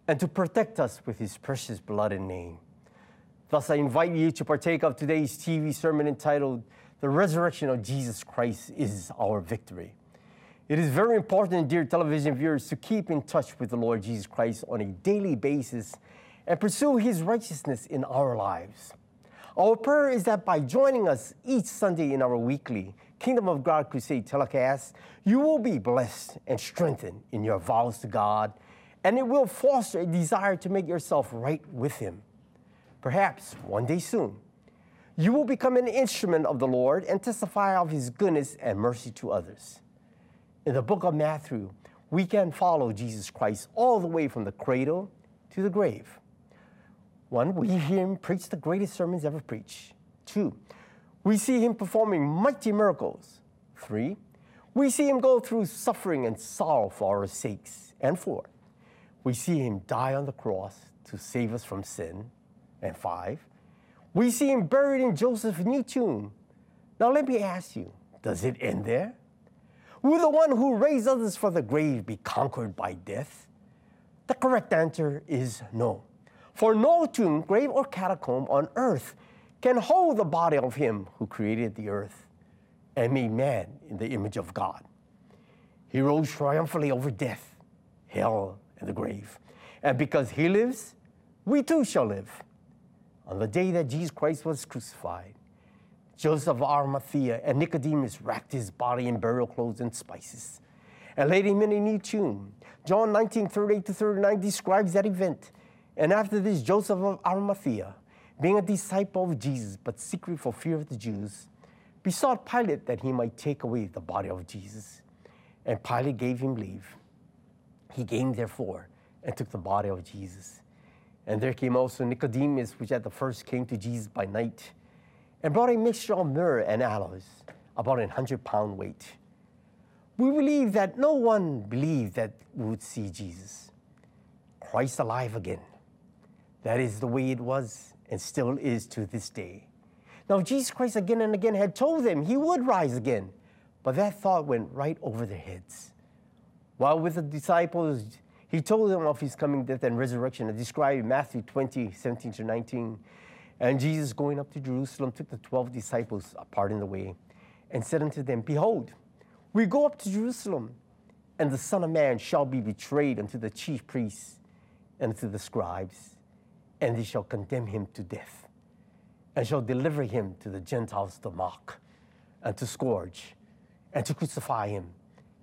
and 0.07 0.17
to 0.21 0.27
protect 0.27 0.79
us 0.79 1.01
with 1.05 1.19
his 1.19 1.37
precious 1.37 1.81
blood 1.81 2.13
and 2.13 2.29
name. 2.29 2.59
Thus, 3.49 3.69
I 3.69 3.75
invite 3.75 4.13
you 4.13 4.31
to 4.31 4.45
partake 4.45 4.83
of 4.83 4.95
today's 4.95 5.37
TV 5.37 5.75
sermon 5.75 6.07
entitled, 6.07 6.63
The 7.03 7.09
Resurrection 7.09 7.67
of 7.67 7.83
Jesus 7.83 8.23
Christ 8.23 8.71
is 8.77 9.11
Our 9.19 9.41
Victory. 9.41 9.93
It 10.69 10.79
is 10.79 10.87
very 10.87 11.17
important, 11.17 11.67
dear 11.67 11.83
television 11.83 12.33
viewers, 12.33 12.69
to 12.69 12.77
keep 12.77 13.11
in 13.11 13.23
touch 13.23 13.59
with 13.59 13.71
the 13.71 13.75
Lord 13.75 14.03
Jesus 14.03 14.25
Christ 14.25 14.63
on 14.69 14.79
a 14.79 14.85
daily 14.85 15.35
basis 15.35 15.97
and 16.47 16.57
pursue 16.61 16.95
his 16.95 17.21
righteousness 17.21 17.87
in 17.87 18.05
our 18.05 18.37
lives. 18.37 18.93
Our 19.57 19.75
prayer 19.75 20.11
is 20.11 20.23
that 20.23 20.45
by 20.45 20.61
joining 20.61 21.09
us 21.09 21.33
each 21.43 21.65
Sunday 21.65 22.13
in 22.13 22.21
our 22.21 22.37
weekly 22.37 22.95
Kingdom 23.19 23.49
of 23.49 23.65
God 23.65 23.89
Crusade 23.89 24.25
telecast, 24.25 24.95
you 25.25 25.41
will 25.41 25.59
be 25.59 25.79
blessed 25.79 26.37
and 26.47 26.57
strengthened 26.57 27.21
in 27.33 27.43
your 27.43 27.59
vows 27.59 27.97
to 27.97 28.07
God, 28.07 28.53
and 29.03 29.17
it 29.17 29.27
will 29.27 29.45
foster 29.45 29.99
a 29.99 30.05
desire 30.05 30.55
to 30.55 30.69
make 30.69 30.87
yourself 30.87 31.27
right 31.33 31.67
with 31.69 31.97
Him. 31.97 32.21
Perhaps 33.01 33.57
one 33.65 33.85
day 33.85 33.99
soon, 33.99 34.37
you 35.17 35.31
will 35.31 35.45
become 35.45 35.77
an 35.77 35.87
instrument 35.87 36.45
of 36.45 36.59
the 36.59 36.67
Lord 36.67 37.03
and 37.05 37.21
testify 37.21 37.75
of 37.75 37.89
His 37.89 38.09
goodness 38.09 38.57
and 38.59 38.79
mercy 38.79 39.11
to 39.11 39.31
others. 39.31 39.79
In 40.65 40.73
the 40.73 40.81
book 40.81 41.03
of 41.03 41.13
Matthew, 41.13 41.71
we 42.09 42.25
can 42.25 42.51
follow 42.51 42.91
Jesus 42.91 43.29
Christ 43.29 43.69
all 43.75 43.99
the 43.99 44.07
way 44.07 44.27
from 44.27 44.43
the 44.43 44.51
cradle 44.51 45.11
to 45.53 45.61
the 45.61 45.69
grave. 45.69 46.19
One, 47.29 47.55
we 47.55 47.67
hear 47.67 47.79
him 47.79 48.17
preach 48.17 48.49
the 48.49 48.57
greatest 48.57 48.93
sermons 48.93 49.25
ever 49.25 49.39
preached. 49.39 49.93
Two, 50.25 50.55
we 51.23 51.37
see 51.37 51.59
him 51.59 51.73
performing 51.73 52.23
mighty 52.23 52.71
miracles. 52.71 53.39
Three, 53.75 54.17
we 54.75 54.91
see 54.91 55.09
him 55.09 55.19
go 55.19 55.39
through 55.39 55.65
suffering 55.65 56.27
and 56.27 56.39
sorrow 56.39 56.89
for 56.89 57.17
our 57.17 57.27
sakes. 57.27 57.93
And 57.99 58.19
four, 58.19 58.45
we 59.23 59.33
see 59.33 59.59
him 59.59 59.79
die 59.87 60.13
on 60.13 60.27
the 60.27 60.31
cross 60.31 60.75
to 61.05 61.17
save 61.17 61.53
us 61.53 61.63
from 61.63 61.83
sin. 61.83 62.29
And 62.81 62.95
five, 62.95 63.39
we 64.13 64.29
see 64.31 64.51
him 64.51 64.67
buried 64.67 65.01
in 65.01 65.15
Joseph's 65.15 65.65
new 65.65 65.83
tomb. 65.83 66.31
Now, 66.99 67.11
let 67.11 67.27
me 67.27 67.39
ask 67.39 67.75
you 67.75 67.91
does 68.21 68.43
it 68.43 68.55
end 68.61 68.85
there? 68.85 69.13
Will 70.01 70.19
the 70.19 70.29
one 70.29 70.51
who 70.51 70.75
raised 70.75 71.07
others 71.07 71.35
from 71.35 71.53
the 71.53 71.61
grave 71.61 72.05
be 72.05 72.17
conquered 72.17 72.75
by 72.75 72.93
death? 72.93 73.47
The 74.27 74.33
correct 74.33 74.71
answer 74.73 75.23
is 75.27 75.61
no. 75.71 76.03
For 76.53 76.75
no 76.75 77.05
tomb, 77.05 77.41
grave, 77.41 77.69
or 77.69 77.85
catacomb 77.85 78.45
on 78.49 78.69
earth 78.75 79.15
can 79.61 79.77
hold 79.77 80.17
the 80.17 80.25
body 80.25 80.57
of 80.57 80.75
him 80.75 81.07
who 81.17 81.27
created 81.27 81.75
the 81.75 81.89
earth 81.89 82.25
and 82.95 83.13
made 83.13 83.31
man 83.31 83.67
in 83.89 83.97
the 83.97 84.07
image 84.07 84.37
of 84.37 84.53
God. 84.53 84.83
He 85.87 86.01
rose 86.01 86.29
triumphantly 86.29 86.91
over 86.91 87.11
death, 87.11 87.55
hell, 88.07 88.59
and 88.79 88.87
the 88.87 88.93
grave. 88.93 89.39
And 89.81 89.97
because 89.97 90.31
he 90.31 90.49
lives, 90.49 90.95
we 91.45 91.63
too 91.63 91.83
shall 91.83 92.05
live. 92.05 92.43
On 93.27 93.39
the 93.39 93.47
day 93.47 93.71
that 93.71 93.87
Jesus 93.87 94.11
Christ 94.11 94.45
was 94.45 94.65
crucified, 94.65 95.33
Joseph 96.17 96.47
of 96.47 96.63
Arimathea 96.63 97.41
and 97.43 97.57
Nicodemus 97.57 98.21
wrapped 98.21 98.51
his 98.51 98.69
body 98.69 99.07
in 99.07 99.19
burial 99.19 99.47
clothes 99.47 99.81
and 99.81 99.93
spices 99.93 100.61
and 101.17 101.29
laid 101.29 101.45
him 101.45 101.61
in 101.61 101.71
a 101.71 101.79
new 101.79 101.97
tomb. 101.97 102.53
John 102.85 103.11
19, 103.11 103.47
38 103.47 103.85
to 103.85 103.93
39 103.93 104.39
describes 104.39 104.93
that 104.93 105.05
event. 105.05 105.51
And 105.95 106.11
after 106.11 106.39
this, 106.39 106.61
Joseph 106.61 106.99
of 106.99 107.19
Arimathea, 107.25 107.95
being 108.41 108.57
a 108.57 108.61
disciple 108.61 109.29
of 109.29 109.39
Jesus, 109.39 109.77
but 109.77 109.99
secret 109.99 110.39
for 110.39 110.51
fear 110.51 110.75
of 110.75 110.89
the 110.89 110.97
Jews, 110.97 111.47
besought 112.01 112.45
Pilate 112.45 112.85
that 112.87 113.01
he 113.01 113.11
might 113.11 113.37
take 113.37 113.63
away 113.63 113.85
the 113.85 114.01
body 114.01 114.29
of 114.29 114.45
Jesus. 114.47 115.01
And 115.65 115.81
Pilate 115.81 116.17
gave 116.17 116.39
him 116.39 116.55
leave. 116.55 116.97
He 117.93 118.03
came, 118.03 118.33
therefore, 118.33 118.89
and 119.23 119.37
took 119.37 119.49
the 119.49 119.57
body 119.57 119.89
of 119.89 120.03
Jesus. 120.03 120.61
And 121.25 121.39
there 121.39 121.53
came 121.53 121.75
also 121.75 122.03
Nicodemus, 122.03 122.73
which 122.79 122.91
at 122.91 123.03
the 123.03 123.09
first 123.09 123.45
came 123.45 123.65
to 123.67 123.77
Jesus 123.77 124.07
by 124.07 124.25
night, 124.25 124.71
and 125.41 125.53
brought 125.53 125.69
a 125.69 125.77
mixture 125.77 126.15
of 126.15 126.27
myrrh 126.27 126.59
and 126.59 126.83
aloes, 126.83 127.25
about 127.77 127.99
a 127.99 128.07
hundred 128.07 128.43
pound 128.43 128.77
weight. 128.77 129.13
We 130.17 130.31
believe 130.31 130.73
that 130.73 130.97
no 130.97 131.13
one 131.13 131.61
believed 131.61 132.15
that 132.15 132.33
we 132.53 132.65
would 132.65 132.83
see 132.83 133.09
Jesus, 133.09 133.71
Christ 134.59 134.99
alive 134.99 135.35
again. 135.35 135.61
That 136.63 136.79
is 136.79 136.99
the 136.99 137.07
way 137.07 137.31
it 137.31 137.39
was 137.39 137.93
and 138.09 138.21
still 138.21 138.57
is 138.57 138.85
to 138.87 139.05
this 139.05 139.29
day. 139.29 139.67
Now, 140.29 140.41
Jesus 140.41 140.71
Christ 140.71 140.95
again 140.95 141.21
and 141.21 141.33
again 141.33 141.55
had 141.55 141.75
told 141.75 142.03
them 142.03 142.25
he 142.25 142.37
would 142.37 142.65
rise 142.65 142.95
again, 142.95 143.29
but 143.81 143.95
that 143.95 144.21
thought 144.21 144.45
went 144.45 144.69
right 144.71 144.97
over 145.01 145.25
their 145.25 145.37
heads. 145.37 145.91
While 146.77 146.99
with 146.99 147.15
the 147.15 147.21
disciples, 147.21 148.03
he 148.53 148.61
told 148.61 148.91
them 148.91 149.07
of 149.07 149.19
his 149.19 149.35
coming 149.35 149.65
death 149.65 149.81
and 149.81 149.97
resurrection, 149.97 150.47
and 150.47 150.55
described 150.55 150.99
in 150.99 151.07
Matthew 151.07 151.41
20, 151.41 151.91
17 151.91 152.33
to 152.33 152.43
19. 152.43 152.99
And 153.59 153.79
Jesus, 153.79 154.13
going 154.13 154.39
up 154.39 154.53
to 154.53 154.59
Jerusalem, 154.59 155.11
took 155.11 155.27
the 155.31 155.37
12 155.37 155.73
disciples 155.73 156.35
apart 156.37 156.71
in 156.71 156.79
the 156.79 156.85
way 156.85 157.15
and 157.71 157.83
said 157.83 158.03
unto 158.03 158.21
them, 158.21 158.41
Behold, 158.41 158.91
we 159.53 159.65
go 159.65 159.87
up 159.87 159.97
to 160.03 160.11
Jerusalem, 160.11 160.75
and 161.39 161.49
the 161.49 161.57
Son 161.57 161.83
of 161.83 161.89
Man 161.89 162.19
shall 162.19 162.45
be 162.45 162.61
betrayed 162.61 163.17
unto 163.17 163.39
the 163.39 163.49
chief 163.49 163.87
priests 163.87 164.35
and 164.99 165.13
unto 165.13 165.27
the 165.27 165.39
scribes, 165.39 166.17
and 166.79 166.95
they 166.95 167.03
shall 167.03 167.23
condemn 167.23 167.65
him 167.65 167.87
to 167.95 168.03
death, 168.03 168.47
and 169.35 169.47
shall 169.47 169.61
deliver 169.61 170.03
him 170.03 170.35
to 170.41 170.49
the 170.49 170.59
Gentiles 170.59 171.17
to 171.23 171.31
mock, 171.31 171.79
and 172.43 172.55
to 172.57 172.67
scourge, 172.67 173.33
and 173.93 174.05
to 174.05 174.13
crucify 174.13 174.67
him. 174.67 174.91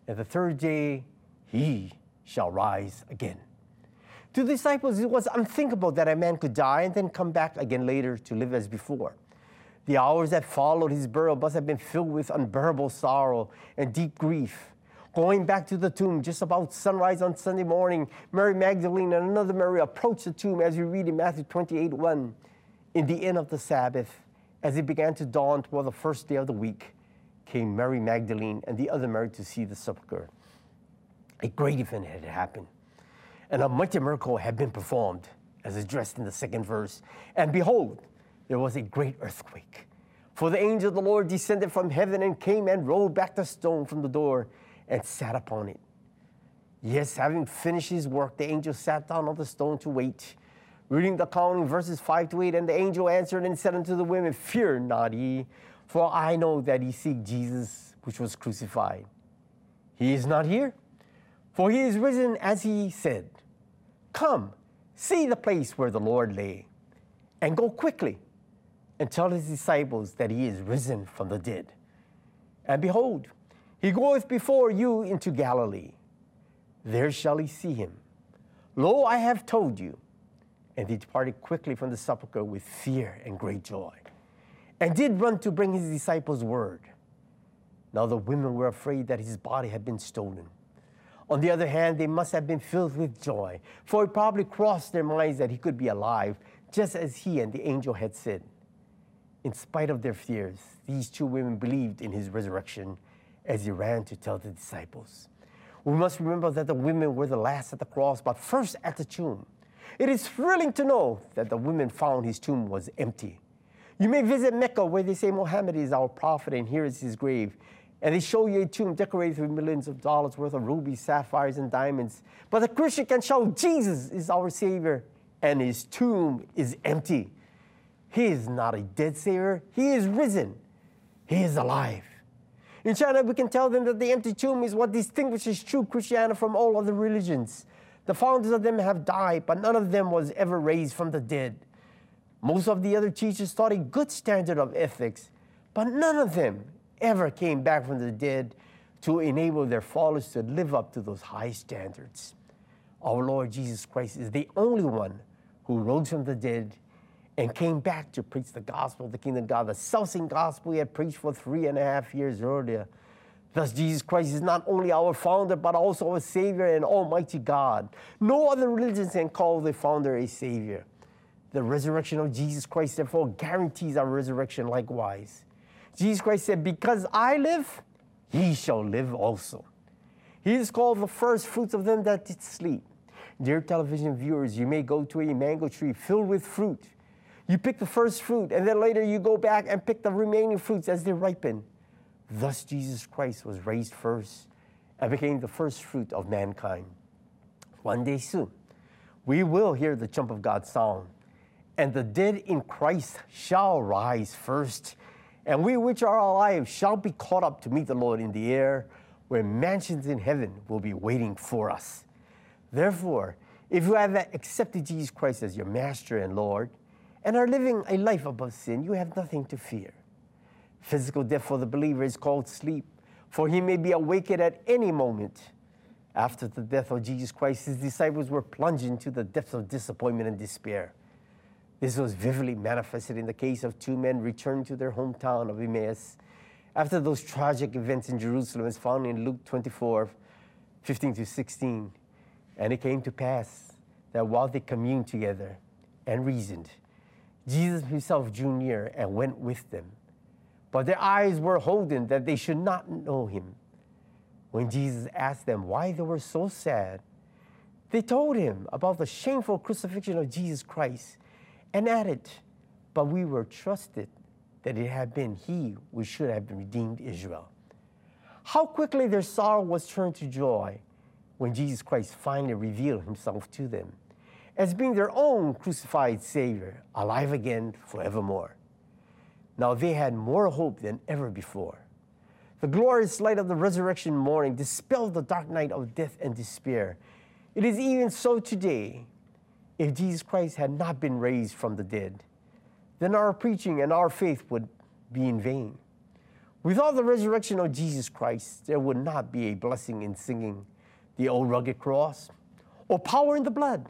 And 0.07 0.17
the 0.17 0.23
third 0.23 0.59
day 0.59 1.03
he 1.47 1.95
shall 2.31 2.51
rise 2.51 3.05
again. 3.11 3.39
To 4.35 4.45
the 4.45 4.53
disciples, 4.53 5.01
it 5.01 5.11
was 5.11 5.27
unthinkable 5.35 5.91
that 5.93 6.07
a 6.07 6.15
man 6.15 6.37
could 6.37 6.55
die 6.55 6.83
and 6.83 6.95
then 6.95 7.09
come 7.09 7.33
back 7.33 7.57
again 7.57 7.85
later 7.85 8.17
to 8.17 8.35
live 8.37 8.55
as 8.55 8.69
before. 8.69 9.17
The 9.87 9.97
hours 9.97 10.31
that 10.31 10.45
followed 10.45 10.93
his 10.93 11.09
burial 11.09 11.35
must 11.35 11.57
have 11.57 11.67
been 11.67 11.79
filled 11.79 12.11
with 12.11 12.31
unbearable 12.31 12.91
sorrow 12.91 13.51
and 13.77 13.93
deep 13.93 14.17
grief. 14.17 14.71
Going 15.13 15.45
back 15.45 15.67
to 15.69 15.77
the 15.77 15.91
tomb 15.91 16.23
just 16.23 16.43
about 16.43 16.73
sunrise 16.73 17.21
on 17.21 17.37
Sunday 17.37 17.65
morning, 17.65 18.09
Mary 18.31 18.55
Magdalene 18.55 19.13
and 19.13 19.31
another 19.31 19.53
Mary 19.53 19.81
approached 19.81 20.27
the 20.27 20.33
tomb 20.33 20.61
as 20.61 20.77
we 20.77 20.85
read 20.85 21.09
in 21.09 21.17
Matthew 21.17 21.43
28 21.43 21.93
1. 21.93 22.35
In 22.95 23.07
the 23.07 23.25
end 23.25 23.39
of 23.39 23.51
the 23.51 23.59
Sabbath, 23.59 24.21
as 24.63 24.77
it 24.77 24.87
began 24.87 25.15
to 25.15 25.27
dawn 25.27 25.65
toward 25.65 25.87
the 25.87 25.93
first 25.93 26.29
day 26.29 26.37
of 26.37 26.47
the 26.47 26.53
week, 26.53 26.95
came 27.45 27.75
Mary 27.75 27.99
Magdalene 27.99 28.63
and 28.69 28.79
the 28.79 28.89
other 28.89 29.09
Mary 29.09 29.31
to 29.31 29.45
see 29.45 29.65
the 29.65 29.75
sepulchre. 29.75 30.29
A 31.43 31.49
great 31.49 31.81
event 31.81 32.07
had 32.07 32.25
happened, 32.25 32.67
and 33.51 33.63
a 33.63 33.69
mighty 33.69 33.99
miracle 33.99 34.37
had 34.37 34.57
been 34.57 34.71
performed, 34.71 35.29
as 35.65 35.77
addressed 35.77 36.19
in 36.19 36.25
the 36.25 36.33
second 36.33 36.65
verse. 36.65 37.03
And 37.37 37.53
behold, 37.53 38.03
there 38.49 38.59
was 38.59 38.77
a 38.77 38.83
great 38.83 39.17
earthquake. 39.21 39.87
For 40.35 40.51
the 40.51 40.59
angel 40.59 40.89
of 40.89 40.95
the 40.95 41.03
Lord 41.03 41.29
descended 41.29 41.71
from 41.71 41.91
heaven 41.91 42.23
and 42.23 42.39
came 42.39 42.69
and 42.69 42.87
rolled 42.87 43.15
back 43.15 43.37
the 43.37 43.45
stone 43.45 43.85
from 43.85 44.03
the 44.03 44.09
door 44.09 44.49
and 44.89 45.05
sat 45.05 45.35
upon 45.35 45.69
it. 45.69 45.81
Yes, 46.83 47.17
having 47.17 47.45
finished 47.45 47.91
his 47.91 48.09
work, 48.09 48.37
the 48.37 48.45
angel 48.45 48.73
sat 48.73 49.07
down 49.07 49.29
on 49.29 49.37
the 49.37 49.45
stone 49.45 49.79
to 49.79 49.91
wait. 49.91 50.35
Reading 50.89 51.17
the 51.17 51.29
in 51.53 51.69
verses 51.69 52.01
5 52.01 52.31
to 52.31 52.43
8, 52.43 52.55
and 52.55 52.69
the 52.69 52.75
angel 52.75 53.09
answered 53.09 53.45
and 53.45 53.57
said 53.59 53.75
unto 53.75 53.95
the 53.95 54.03
women, 54.03 54.33
Fear 54.33 54.81
not 54.81 55.13
ye, 55.13 55.47
for 55.87 56.13
I 56.13 56.37
know 56.37 56.61
that 56.63 56.83
ye 56.83 56.91
seek 56.91 57.23
Jesus, 57.23 57.95
which 58.03 58.19
was 58.19 58.35
crucified. 58.35 59.05
He 59.95 60.15
is 60.15 60.27
not 60.27 60.47
here, 60.47 60.75
for 61.53 61.71
he 61.71 61.81
is 61.81 61.99
risen 61.99 62.37
as 62.37 62.63
he 62.63 62.91
said. 62.91 63.29
Come, 64.13 64.53
see 64.95 65.27
the 65.27 65.37
place 65.37 65.77
where 65.77 65.91
the 65.91 66.01
Lord 66.01 66.37
lay, 66.37 66.67
and 67.41 67.57
go 67.57 67.71
quickly 67.71 68.19
and 68.99 69.11
tell 69.11 69.31
his 69.31 69.47
disciples 69.47 70.13
that 70.13 70.31
he 70.31 70.47
is 70.47 70.61
risen 70.61 71.07
from 71.07 71.29
the 71.29 71.39
dead. 71.39 71.73
And 72.67 72.83
behold, 72.83 73.27
he 73.81 73.91
goeth 73.91 74.29
before 74.29 74.71
you 74.71 75.03
into 75.03 75.31
Galilee. 75.31 75.93
There 76.85 77.11
shall 77.11 77.41
ye 77.41 77.47
see 77.47 77.73
him. 77.73 77.93
Lo, 78.77 79.05
I 79.05 79.17
have 79.17 79.47
told 79.47 79.81
you. 79.81 79.99
And 80.77 80.89
he 80.89 80.97
departed 80.97 81.41
quickly 81.41 81.75
from 81.75 81.91
the 81.91 81.97
sepulchre 81.97 82.45
with 82.45 82.63
fear 82.63 83.21
and 83.25 83.39
great 83.39 83.65
joy, 83.65 83.93
and 84.79 84.95
did 84.95 85.21
run 85.21 85.39
to 85.41 85.51
bring 85.51 85.73
his 85.73 85.91
disciples 85.91 86.43
word. 86.43 86.81
Now 87.93 88.07
the 88.07 88.17
women 88.17 88.55
were 88.55 88.69
afraid 88.69 89.09
that 89.09 89.19
his 89.19 89.37
body 89.37 89.69
had 89.69 89.85
been 89.85 89.99
stolen. 89.99 90.47
On 91.31 91.41
the 91.41 91.51
other 91.51 91.67
hand, 91.67 91.97
they 91.97 92.09
must 92.09 92.33
have 92.33 92.47
been 92.47 92.59
filled 92.59 92.97
with 92.97 93.23
joy, 93.23 93.61
for 93.85 94.03
it 94.05 94.09
probably 94.09 94.45
crossed 94.45 94.93
their 94.93 95.05
minds 95.05 95.39
that 95.39 95.49
he 95.49 95.57
could 95.57 95.79
be 95.79 95.87
alive, 95.87 96.37
just 96.73 96.97
as 96.97 97.17
he 97.17 97.39
and 97.39 97.53
the 97.53 97.63
angel 97.67 97.95
had 97.95 98.17
said. 98.17 98.43
In 99.45 99.53
spite 99.53 99.91
of 99.91 100.03
their 100.03 100.13
fears, 100.13 100.59
these 100.87 101.09
two 101.09 101.27
women 101.27 101.57
believed 101.57 102.03
in 102.03 102.11
his 102.11 102.29
resurrection 102.29 102.99
as 103.47 103.65
he 103.65 103.71
ran 103.71 104.05
to 104.05 104.17
tell 104.17 104.39
the 104.39 104.51
disciples. 104.51 105.29
We 105.85 105.95
must 105.95 106.19
remember 106.19 106.51
that 106.51 106.67
the 106.67 106.75
women 106.75 107.15
were 107.15 107.29
the 107.29 107.37
last 107.37 107.73
at 107.73 107.79
the 107.79 107.85
cross, 107.85 108.21
but 108.21 108.37
first 108.37 108.77
at 108.83 108.97
the 108.97 109.05
tomb. 109.05 109.47
It 109.99 110.09
is 110.09 110.27
thrilling 110.29 110.73
to 110.75 110.85
know 110.85 111.21
that 111.37 111.49
the 111.49 111.57
women 111.57 111.89
found 111.89 112.27
his 112.27 112.39
tomb 112.39 112.67
was 112.67 112.91
empty. 112.99 113.39
You 113.99 114.09
may 114.09 114.23
visit 114.23 114.53
Mecca 114.53 114.85
where 114.85 115.03
they 115.03 115.15
say 115.15 115.31
Muhammad 115.31 115.77
is 115.77 115.93
our 115.93 116.09
prophet 116.09 116.55
and 116.55 116.69
here 116.69 116.85
is 116.85 117.01
his 117.01 117.17
grave. 117.17 117.57
And 118.03 118.15
they 118.15 118.21
show 118.21 118.47
you 118.47 118.63
a 118.63 118.67
tomb 118.67 118.95
decorated 118.95 119.39
with 119.39 119.51
millions 119.51 119.87
of 119.87 120.01
dollars 120.01 120.39
worth 120.39 120.55
of 120.55 120.63
rubies, 120.63 121.01
sapphires, 121.01 121.59
and 121.59 121.71
diamonds. 121.71 122.23
But 122.49 122.61
the 122.61 122.69
Christian 122.69 123.07
can 123.07 123.21
show 123.21 123.47
Jesus 123.47 124.11
is 124.11 124.31
our 124.31 124.49
Savior 124.49 125.05
and 125.43 125.61
his 125.61 125.85
tomb 125.85 126.47
is 126.57 126.77
empty. 126.85 127.31
He 128.11 128.27
is 128.27 128.49
not 128.49 128.75
a 128.75 128.81
dead 128.81 129.17
Savior, 129.17 129.63
he 129.73 129.93
is 129.93 130.07
risen. 130.07 130.57
He 131.27 131.45
is 131.45 131.57
alive. 131.57 132.03
In 132.83 132.95
China, 132.95 133.23
we 133.23 133.35
can 133.35 133.49
tell 133.49 133.71
them 133.71 133.85
that 133.85 134.01
the 134.01 134.11
empty 134.11 134.35
tomb 134.35 134.65
is 134.65 134.75
what 134.75 134.91
distinguishes 134.91 135.63
true 135.63 135.85
Christianity 135.85 136.37
from 136.37 136.57
all 136.57 136.77
other 136.77 136.95
religions. 136.95 137.67
The 138.07 138.15
founders 138.15 138.51
of 138.51 138.63
them 138.63 138.79
have 138.79 139.05
died, 139.05 139.45
but 139.47 139.61
none 139.61 139.77
of 139.77 139.93
them 139.93 140.11
was 140.11 140.33
ever 140.33 140.59
raised 140.59 140.95
from 140.95 141.11
the 141.11 141.21
dead. 141.21 141.55
Most 142.43 142.67
of 142.67 142.83
the 142.83 142.97
other 142.97 143.11
teachers 143.11 143.55
taught 143.55 143.71
a 143.71 143.77
good 143.77 144.11
standard 144.11 144.59
of 144.59 144.75
ethics, 144.75 145.31
but 145.75 145.85
none 145.85 146.17
of 146.17 146.35
them 146.35 146.65
ever 147.01 147.31
came 147.31 147.63
back 147.63 147.87
from 147.87 147.99
the 147.99 148.11
dead 148.11 148.55
to 149.03 149.21
enable 149.21 149.67
their 149.67 149.81
followers 149.81 150.29
to 150.29 150.43
live 150.43 150.75
up 150.75 150.93
to 150.93 151.01
those 151.01 151.23
high 151.23 151.51
standards. 151.51 152.35
Our 153.03 153.25
Lord 153.25 153.51
Jesus 153.51 153.87
Christ 153.87 154.17
is 154.19 154.31
the 154.31 154.49
only 154.57 154.85
one 154.85 155.21
who 155.65 155.79
rose 155.79 156.11
from 156.11 156.25
the 156.25 156.35
dead 156.35 156.77
and 157.39 157.55
came 157.55 157.81
back 157.81 158.13
to 158.13 158.23
preach 158.23 158.53
the 158.53 158.61
gospel 158.61 159.07
of 159.07 159.13
the 159.13 159.19
kingdom 159.19 159.45
of 159.45 159.49
God, 159.49 159.67
the 159.69 159.75
self-same 159.75 160.29
gospel 160.29 160.73
he 160.73 160.79
had 160.79 160.93
preached 160.93 161.17
for 161.17 161.33
three 161.33 161.67
and 161.67 161.79
a 161.79 161.83
half 161.83 162.15
years 162.15 162.43
earlier. 162.43 162.87
Thus, 163.55 163.73
Jesus 163.73 164.03
Christ 164.03 164.35
is 164.35 164.43
not 164.43 164.63
only 164.67 164.93
our 164.93 165.15
founder, 165.15 165.57
but 165.57 165.75
also 165.75 166.11
our 166.11 166.21
Savior 166.21 166.67
and 166.67 166.85
Almighty 166.85 167.39
God. 167.39 167.89
No 168.21 168.49
other 168.49 168.71
religion 168.71 169.09
can 169.09 169.29
call 169.29 169.61
the 169.61 169.73
founder 169.73 170.17
a 170.19 170.27
Savior. 170.27 170.85
The 171.53 171.63
resurrection 171.63 172.21
of 172.21 172.33
Jesus 172.33 172.67
Christ, 172.67 172.97
therefore, 172.97 173.29
guarantees 173.31 173.97
our 173.97 174.07
resurrection 174.07 174.69
likewise. 174.69 175.45
Jesus 175.97 176.21
Christ 176.21 176.47
said, 176.47 176.65
Because 176.65 177.07
I 177.13 177.37
live, 177.37 177.83
ye 178.31 178.55
shall 178.55 178.85
live 178.85 179.15
also. 179.15 179.65
He 180.43 180.55
is 180.55 180.71
called 180.71 181.01
the 181.01 181.07
first 181.07 181.47
fruits 181.47 181.75
of 181.75 181.85
them 181.85 182.03
that 182.05 182.25
did 182.25 182.43
sleep. 182.43 182.83
Dear 183.43 183.61
television 183.61 184.17
viewers, 184.17 184.59
you 184.59 184.67
may 184.67 184.83
go 184.83 185.05
to 185.05 185.21
a 185.21 185.35
mango 185.35 185.69
tree 185.69 185.93
filled 185.93 186.29
with 186.29 186.45
fruit. 186.45 186.83
You 187.49 187.59
pick 187.59 187.79
the 187.79 187.87
first 187.87 188.23
fruit, 188.23 188.53
and 188.53 188.67
then 188.67 188.81
later 188.81 189.03
you 189.03 189.19
go 189.19 189.37
back 189.37 189.67
and 189.69 189.85
pick 189.85 190.03
the 190.03 190.11
remaining 190.11 190.59
fruits 190.59 190.89
as 190.89 191.05
they 191.05 191.13
ripen. 191.13 191.65
Thus, 192.31 192.65
Jesus 192.65 193.07
Christ 193.07 193.45
was 193.45 193.67
raised 193.67 193.93
first 193.93 194.47
and 195.01 195.11
became 195.11 195.41
the 195.41 195.49
first 195.49 195.83
fruit 195.83 196.13
of 196.13 196.29
mankind. 196.29 196.87
One 197.83 198.05
day 198.05 198.19
soon, 198.19 198.51
we 199.25 199.43
will 199.43 199.73
hear 199.73 199.97
the 199.97 200.07
trump 200.07 200.31
of 200.31 200.43
God's 200.43 200.71
sound, 200.71 201.09
and 201.77 201.93
the 201.93 202.03
dead 202.03 202.37
in 202.37 202.61
Christ 202.61 203.19
shall 203.33 203.83
rise 203.83 204.35
first, 204.35 204.97
and 205.47 205.63
we 205.65 205.77
which 205.77 206.03
are 206.03 206.19
alive 206.19 206.69
shall 206.69 206.97
be 206.97 207.13
caught 207.13 207.43
up 207.43 207.61
to 207.63 207.71
meet 207.71 207.87
the 207.87 207.95
Lord 207.95 208.21
in 208.21 208.33
the 208.33 208.53
air. 208.53 208.87
where 209.31 209.45
mansions 209.45 210.09
in 210.09 210.19
heaven 210.19 210.53
will 210.67 210.81
be 210.81 210.93
waiting 210.93 211.37
for 211.37 211.71
us. 211.71 212.03
Therefore, 212.73 213.37
if 213.71 213.87
you 213.87 213.95
have 213.95 214.17
accepted 214.17 214.85
Jesus 214.85 215.09
Christ 215.09 215.45
as 215.45 215.57
your 215.57 215.67
master 215.67 216.19
and 216.19 216.35
Lord 216.35 216.69
and 217.23 217.37
are 217.37 217.47
living 217.47 217.85
a 217.89 217.97
life 217.97 218.27
above 218.27 218.53
sin, 218.53 218.83
you 218.83 218.91
have 218.91 219.15
nothing 219.15 219.45
to 219.45 219.57
fear. 219.57 219.95
Physical 220.81 221.23
death 221.23 221.45
for 221.45 221.59
the 221.59 221.67
believer 221.67 222.03
is 222.03 222.17
called 222.17 222.49
sleep, 222.49 222.85
for 223.29 223.47
he 223.47 223.61
may 223.61 223.77
be 223.77 223.93
awakened 223.93 224.43
at 224.43 224.63
any 224.67 224.91
moment. 224.91 225.53
After 226.13 226.49
the 226.49 226.63
death 226.63 226.91
of 226.91 227.05
Jesus 227.05 227.31
Christ, 227.31 227.67
his 227.67 227.77
disciples 227.77 228.31
were 228.31 228.43
plunged 228.43 228.83
into 228.83 229.13
the 229.13 229.23
depths 229.23 229.55
of 229.55 229.69
disappointment 229.69 230.29
and 230.29 230.37
despair. 230.37 230.93
This 231.81 231.97
was 231.97 232.13
vividly 232.13 232.55
manifested 232.55 233.17
in 233.17 233.25
the 233.25 233.33
case 233.33 233.65
of 233.65 233.79
two 233.79 233.97
men 233.97 234.21
returning 234.21 234.65
to 234.67 234.77
their 234.77 234.93
hometown 234.93 235.49
of 235.49 235.61
Emmaus 235.61 236.19
after 236.77 237.01
those 237.01 237.23
tragic 237.23 237.75
events 237.75 238.11
in 238.11 238.19
Jerusalem, 238.19 238.67
as 238.67 238.77
found 238.77 239.07
in 239.07 239.25
Luke 239.25 239.43
24 239.47 240.11
15 240.83 241.15
to 241.15 241.27
16. 241.27 241.93
And 242.59 242.73
it 242.73 242.81
came 242.81 243.01
to 243.03 243.13
pass 243.13 243.73
that 244.13 244.27
while 244.27 244.49
they 244.49 244.61
communed 244.61 245.07
together 245.07 245.57
and 246.07 246.27
reasoned, 246.27 246.71
Jesus 247.49 247.85
himself 247.89 248.33
drew 248.33 248.57
near 248.57 248.93
and 248.95 249.15
went 249.15 249.39
with 249.39 249.69
them. 249.71 249.87
But 250.71 250.87
their 250.87 251.01
eyes 251.01 251.41
were 251.41 251.59
holden 251.59 252.07
that 252.09 252.27
they 252.27 252.37
should 252.37 252.59
not 252.59 252.91
know 252.91 253.27
him. 253.27 253.55
When 254.51 254.71
Jesus 254.71 255.09
asked 255.15 255.47
them 255.47 255.67
why 255.67 255.93
they 255.93 256.03
were 256.03 256.19
so 256.19 256.49
sad, 256.49 257.01
they 257.91 258.03
told 258.03 258.37
him 258.37 258.69
about 258.73 258.99
the 258.99 259.07
shameful 259.07 259.59
crucifixion 259.59 260.19
of 260.19 260.31
Jesus 260.31 260.63
Christ 260.63 261.17
and 261.73 261.89
added, 261.89 262.29
But 262.95 263.07
we 263.07 263.25
were 263.25 263.45
trusted 263.45 264.09
that 264.63 264.77
it 264.77 264.89
had 264.89 265.15
been 265.15 265.35
he 265.35 265.77
who 265.95 266.05
should 266.05 266.31
have 266.31 266.51
redeemed 266.51 267.01
Israel. 267.01 267.49
How 268.45 268.67
quickly 268.67 269.07
their 269.07 269.23
sorrow 269.23 269.63
was 269.63 269.87
turned 269.87 270.15
to 270.17 270.27
joy 270.27 270.81
when 271.39 271.55
Jesus 271.55 271.83
Christ 271.83 272.15
finally 272.15 272.55
revealed 272.55 273.05
himself 273.05 273.51
to 273.53 273.69
them 273.69 273.93
as 274.57 274.75
being 274.75 274.95
their 274.95 275.11
own 275.13 275.55
crucified 275.55 276.23
Savior, 276.23 276.83
alive 276.95 277.33
again 277.33 277.75
forevermore. 277.87 278.57
Now 279.57 279.73
they 279.73 279.95
had 279.95 280.15
more 280.15 280.49
hope 280.49 280.81
than 280.81 281.01
ever 281.09 281.31
before. 281.31 281.79
The 282.61 282.67
glorious 282.67 283.23
light 283.23 283.39
of 283.39 283.49
the 283.49 283.55
resurrection 283.55 284.15
morning 284.15 284.55
dispelled 284.55 285.15
the 285.15 285.23
dark 285.23 285.49
night 285.49 285.73
of 285.73 285.95
death 285.95 286.19
and 286.21 286.35
despair. 286.35 286.99
It 287.55 287.65
is 287.65 287.79
even 287.79 288.11
so 288.11 288.39
today. 288.39 289.07
If 289.81 289.95
Jesus 289.95 290.23
Christ 290.23 290.57
had 290.57 290.71
not 290.71 291.01
been 291.01 291.19
raised 291.19 291.55
from 291.55 291.77
the 291.77 291.83
dead, 291.83 292.23
then 292.99 293.15
our 293.15 293.33
preaching 293.33 293.81
and 293.81 293.95
our 293.95 294.11
faith 294.11 294.43
would 294.51 294.69
be 295.11 295.27
in 295.27 295.41
vain. 295.41 295.79
Without 296.63 296.97
the 296.97 297.03
resurrection 297.03 297.59
of 297.59 297.73
Jesus 297.73 298.11
Christ, 298.11 298.67
there 298.67 298.79
would 298.79 298.99
not 298.99 299.33
be 299.33 299.47
a 299.47 299.55
blessing 299.55 300.03
in 300.03 300.15
singing 300.15 300.67
the 301.17 301.31
old 301.31 301.49
rugged 301.49 301.79
cross 301.79 302.29
or 302.89 302.99
power 302.99 303.39
in 303.39 303.43
the 303.43 303.51
blood. 303.51 303.89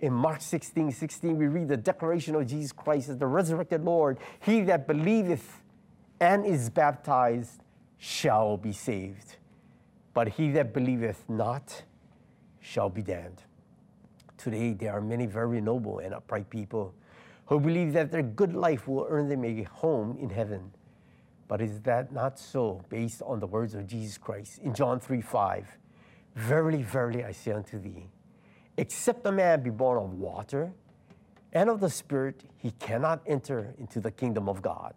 In 0.00 0.12
Mark 0.12 0.40
16 0.40 0.90
16, 0.90 1.38
we 1.38 1.46
read 1.46 1.68
the 1.68 1.76
declaration 1.76 2.34
of 2.34 2.48
Jesus 2.48 2.72
Christ 2.72 3.08
as 3.08 3.18
the 3.18 3.26
resurrected 3.28 3.84
Lord 3.84 4.18
He 4.40 4.62
that 4.62 4.88
believeth 4.88 5.62
and 6.18 6.44
is 6.44 6.70
baptized 6.70 7.62
shall 7.98 8.56
be 8.56 8.72
saved, 8.72 9.36
but 10.12 10.26
he 10.30 10.50
that 10.50 10.74
believeth 10.74 11.22
not 11.28 11.84
shall 12.60 12.88
be 12.88 13.02
damned. 13.02 13.44
Today, 14.38 14.72
there 14.72 14.92
are 14.92 15.00
many 15.00 15.26
very 15.26 15.60
noble 15.60 15.98
and 15.98 16.14
upright 16.14 16.48
people 16.48 16.94
who 17.46 17.58
believe 17.58 17.92
that 17.92 18.12
their 18.12 18.22
good 18.22 18.54
life 18.54 18.86
will 18.86 19.06
earn 19.08 19.28
them 19.28 19.44
a 19.44 19.64
home 19.64 20.16
in 20.20 20.30
heaven. 20.30 20.70
But 21.48 21.60
is 21.60 21.80
that 21.80 22.12
not 22.12 22.38
so 22.38 22.82
based 22.88 23.20
on 23.22 23.40
the 23.40 23.46
words 23.46 23.74
of 23.74 23.86
Jesus 23.86 24.16
Christ 24.16 24.58
in 24.58 24.74
John 24.74 25.00
3 25.00 25.20
5? 25.20 25.66
Verily, 26.36 26.82
verily, 26.82 27.24
I 27.24 27.32
say 27.32 27.52
unto 27.52 27.80
thee, 27.80 28.06
except 28.76 29.26
a 29.26 29.32
man 29.32 29.62
be 29.62 29.70
born 29.70 29.98
of 29.98 30.14
water 30.14 30.72
and 31.52 31.70
of 31.70 31.80
the 31.80 31.90
Spirit, 31.90 32.44
he 32.56 32.70
cannot 32.72 33.22
enter 33.26 33.74
into 33.78 34.00
the 34.00 34.10
kingdom 34.10 34.48
of 34.48 34.62
God. 34.62 34.94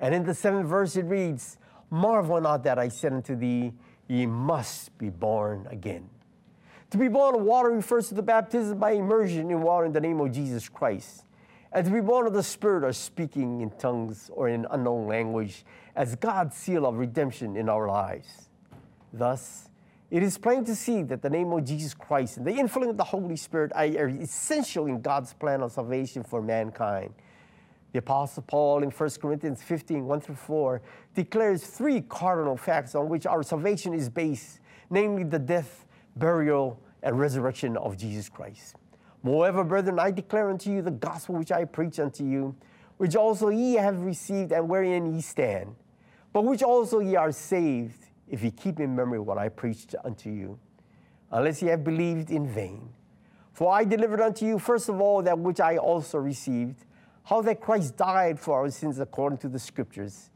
And 0.00 0.14
in 0.14 0.24
the 0.24 0.34
seventh 0.34 0.66
verse, 0.66 0.96
it 0.96 1.04
reads, 1.04 1.58
Marvel 1.90 2.40
not 2.40 2.62
that 2.64 2.78
I 2.78 2.88
said 2.88 3.12
unto 3.12 3.34
thee, 3.34 3.72
ye 4.06 4.26
must 4.26 4.96
be 4.96 5.10
born 5.10 5.66
again. 5.70 6.08
To 6.90 6.98
be 6.98 7.08
born 7.08 7.34
of 7.34 7.42
water 7.42 7.70
refers 7.70 8.08
to 8.08 8.14
the 8.14 8.22
baptism 8.22 8.78
by 8.78 8.92
immersion 8.92 9.50
in 9.50 9.60
water 9.60 9.84
in 9.84 9.92
the 9.92 10.00
name 10.00 10.20
of 10.20 10.32
Jesus 10.32 10.68
Christ. 10.68 11.24
And 11.70 11.84
to 11.84 11.92
be 11.92 12.00
born 12.00 12.26
of 12.26 12.32
the 12.32 12.42
Spirit 12.42 12.82
are 12.82 12.94
speaking 12.94 13.60
in 13.60 13.70
tongues 13.72 14.30
or 14.32 14.48
in 14.48 14.66
unknown 14.70 15.06
language 15.06 15.66
as 15.94 16.14
God's 16.16 16.56
seal 16.56 16.86
of 16.86 16.96
redemption 16.96 17.56
in 17.56 17.68
our 17.68 17.86
lives. 17.88 18.48
Thus, 19.12 19.68
it 20.10 20.22
is 20.22 20.38
plain 20.38 20.64
to 20.64 20.74
see 20.74 21.02
that 21.02 21.20
the 21.20 21.28
name 21.28 21.52
of 21.52 21.64
Jesus 21.64 21.92
Christ 21.92 22.38
and 22.38 22.46
the 22.46 22.52
infilling 22.52 22.88
of 22.88 22.96
the 22.96 23.04
Holy 23.04 23.36
Spirit 23.36 23.70
are 23.74 24.08
essential 24.08 24.86
in 24.86 25.02
God's 25.02 25.34
plan 25.34 25.60
of 25.60 25.72
salvation 25.72 26.22
for 26.22 26.40
mankind. 26.40 27.12
The 27.92 27.98
Apostle 27.98 28.44
Paul 28.46 28.82
in 28.82 28.90
1 28.90 29.10
Corinthians 29.20 29.62
15 29.62 30.06
1 30.06 30.20
through 30.20 30.34
4 30.36 30.80
declares 31.14 31.64
three 31.64 32.00
cardinal 32.00 32.56
facts 32.56 32.94
on 32.94 33.10
which 33.10 33.26
our 33.26 33.42
salvation 33.42 33.92
is 33.92 34.08
based, 34.08 34.60
namely 34.88 35.24
the 35.24 35.38
death, 35.38 35.84
burial, 36.18 36.80
and 37.02 37.18
resurrection 37.18 37.76
of 37.76 37.96
Jesus 37.96 38.28
Christ. 38.28 38.76
Moreover, 39.22 39.64
brethren, 39.64 39.98
I 39.98 40.10
declare 40.10 40.50
unto 40.50 40.70
you 40.70 40.82
the 40.82 40.90
gospel 40.90 41.36
which 41.36 41.52
I 41.52 41.64
preach 41.64 41.98
unto 41.98 42.24
you, 42.24 42.54
which 42.96 43.16
also 43.16 43.48
ye 43.48 43.74
have 43.74 44.02
received, 44.02 44.52
and 44.52 44.68
wherein 44.68 45.14
ye 45.14 45.20
stand, 45.20 45.74
but 46.32 46.44
which 46.44 46.62
also 46.62 47.00
ye 47.00 47.16
are 47.16 47.32
saved, 47.32 48.06
if 48.28 48.42
ye 48.42 48.50
keep 48.50 48.80
in 48.80 48.94
memory 48.94 49.18
what 49.18 49.38
I 49.38 49.48
preached 49.48 49.94
unto 50.04 50.30
you, 50.30 50.58
unless 51.30 51.62
ye 51.62 51.68
have 51.68 51.84
believed 51.84 52.30
in 52.30 52.46
vain. 52.46 52.90
For 53.52 53.72
I 53.72 53.84
delivered 53.84 54.20
unto 54.20 54.46
you 54.46 54.58
first 54.58 54.88
of 54.88 55.00
all 55.00 55.22
that 55.22 55.38
which 55.38 55.60
I 55.60 55.76
also 55.76 56.18
received, 56.18 56.84
how 57.24 57.42
that 57.42 57.60
Christ 57.60 57.96
died 57.96 58.38
for 58.38 58.54
our 58.54 58.70
sins 58.70 58.98
according 58.98 59.38
to 59.38 59.48
the 59.48 59.58
Scriptures, 59.58 60.30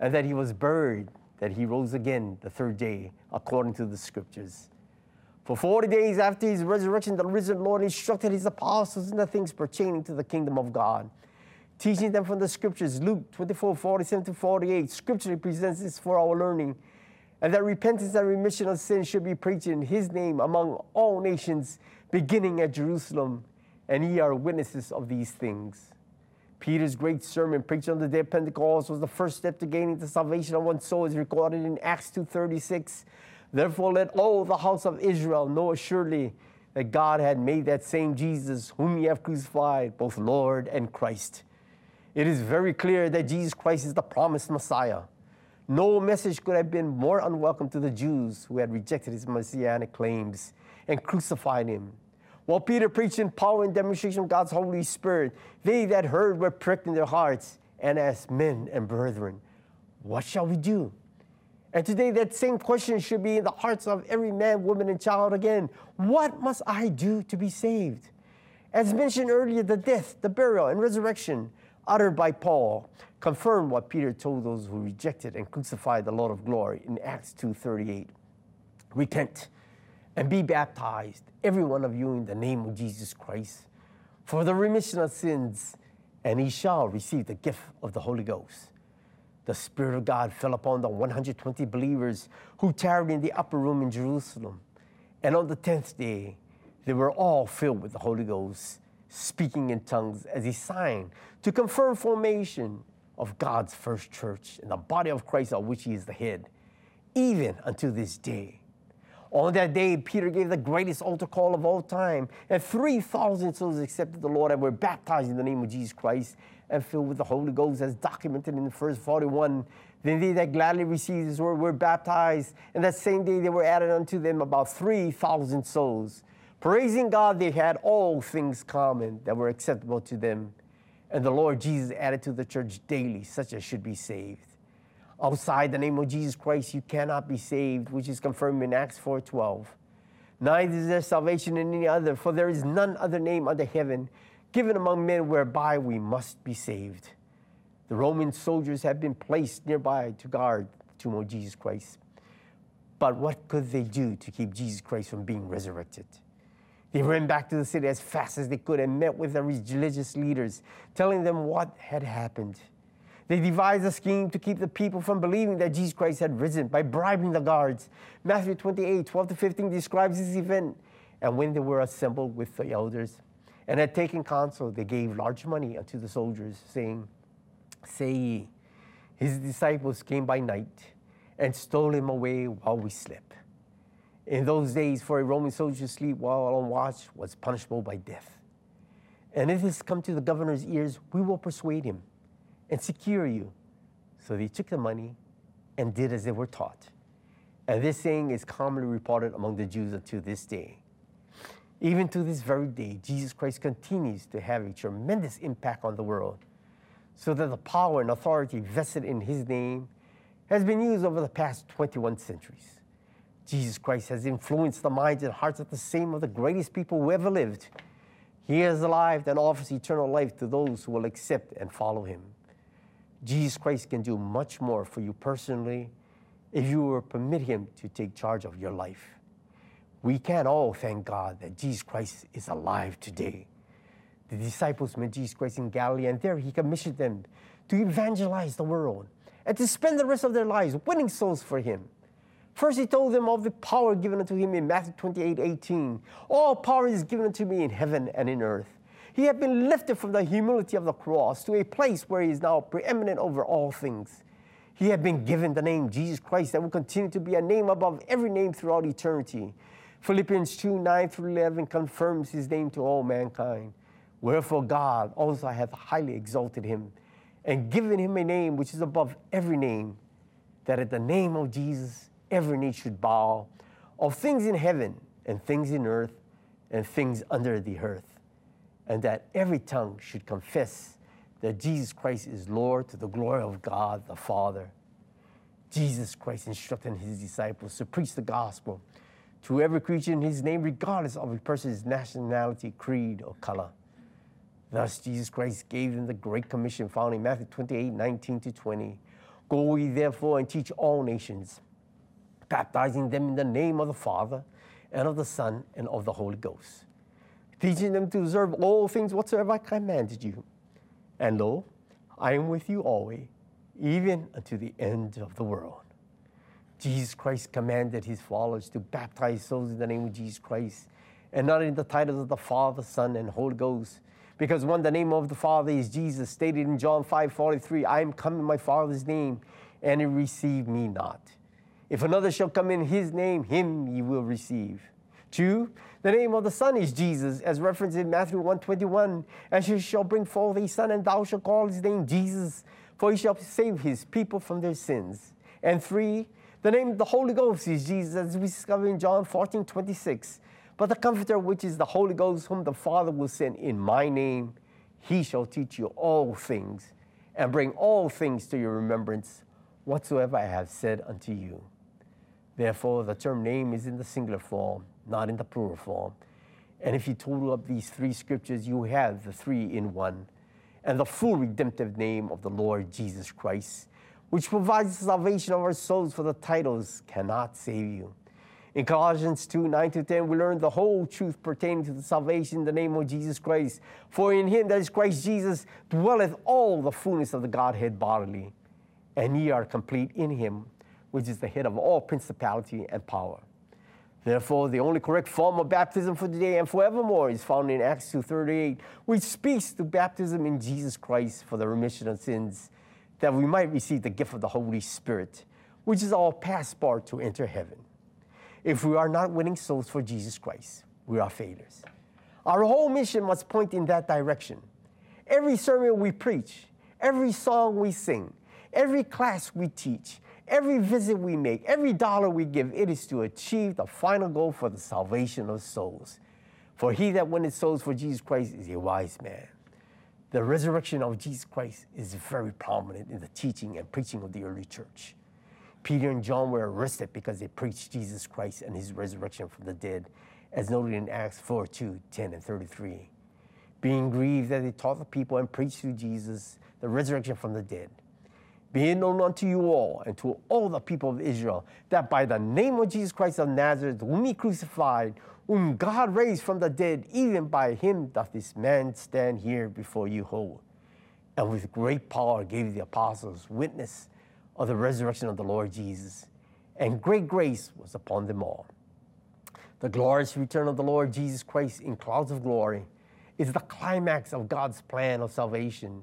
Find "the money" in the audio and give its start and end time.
194.70-195.14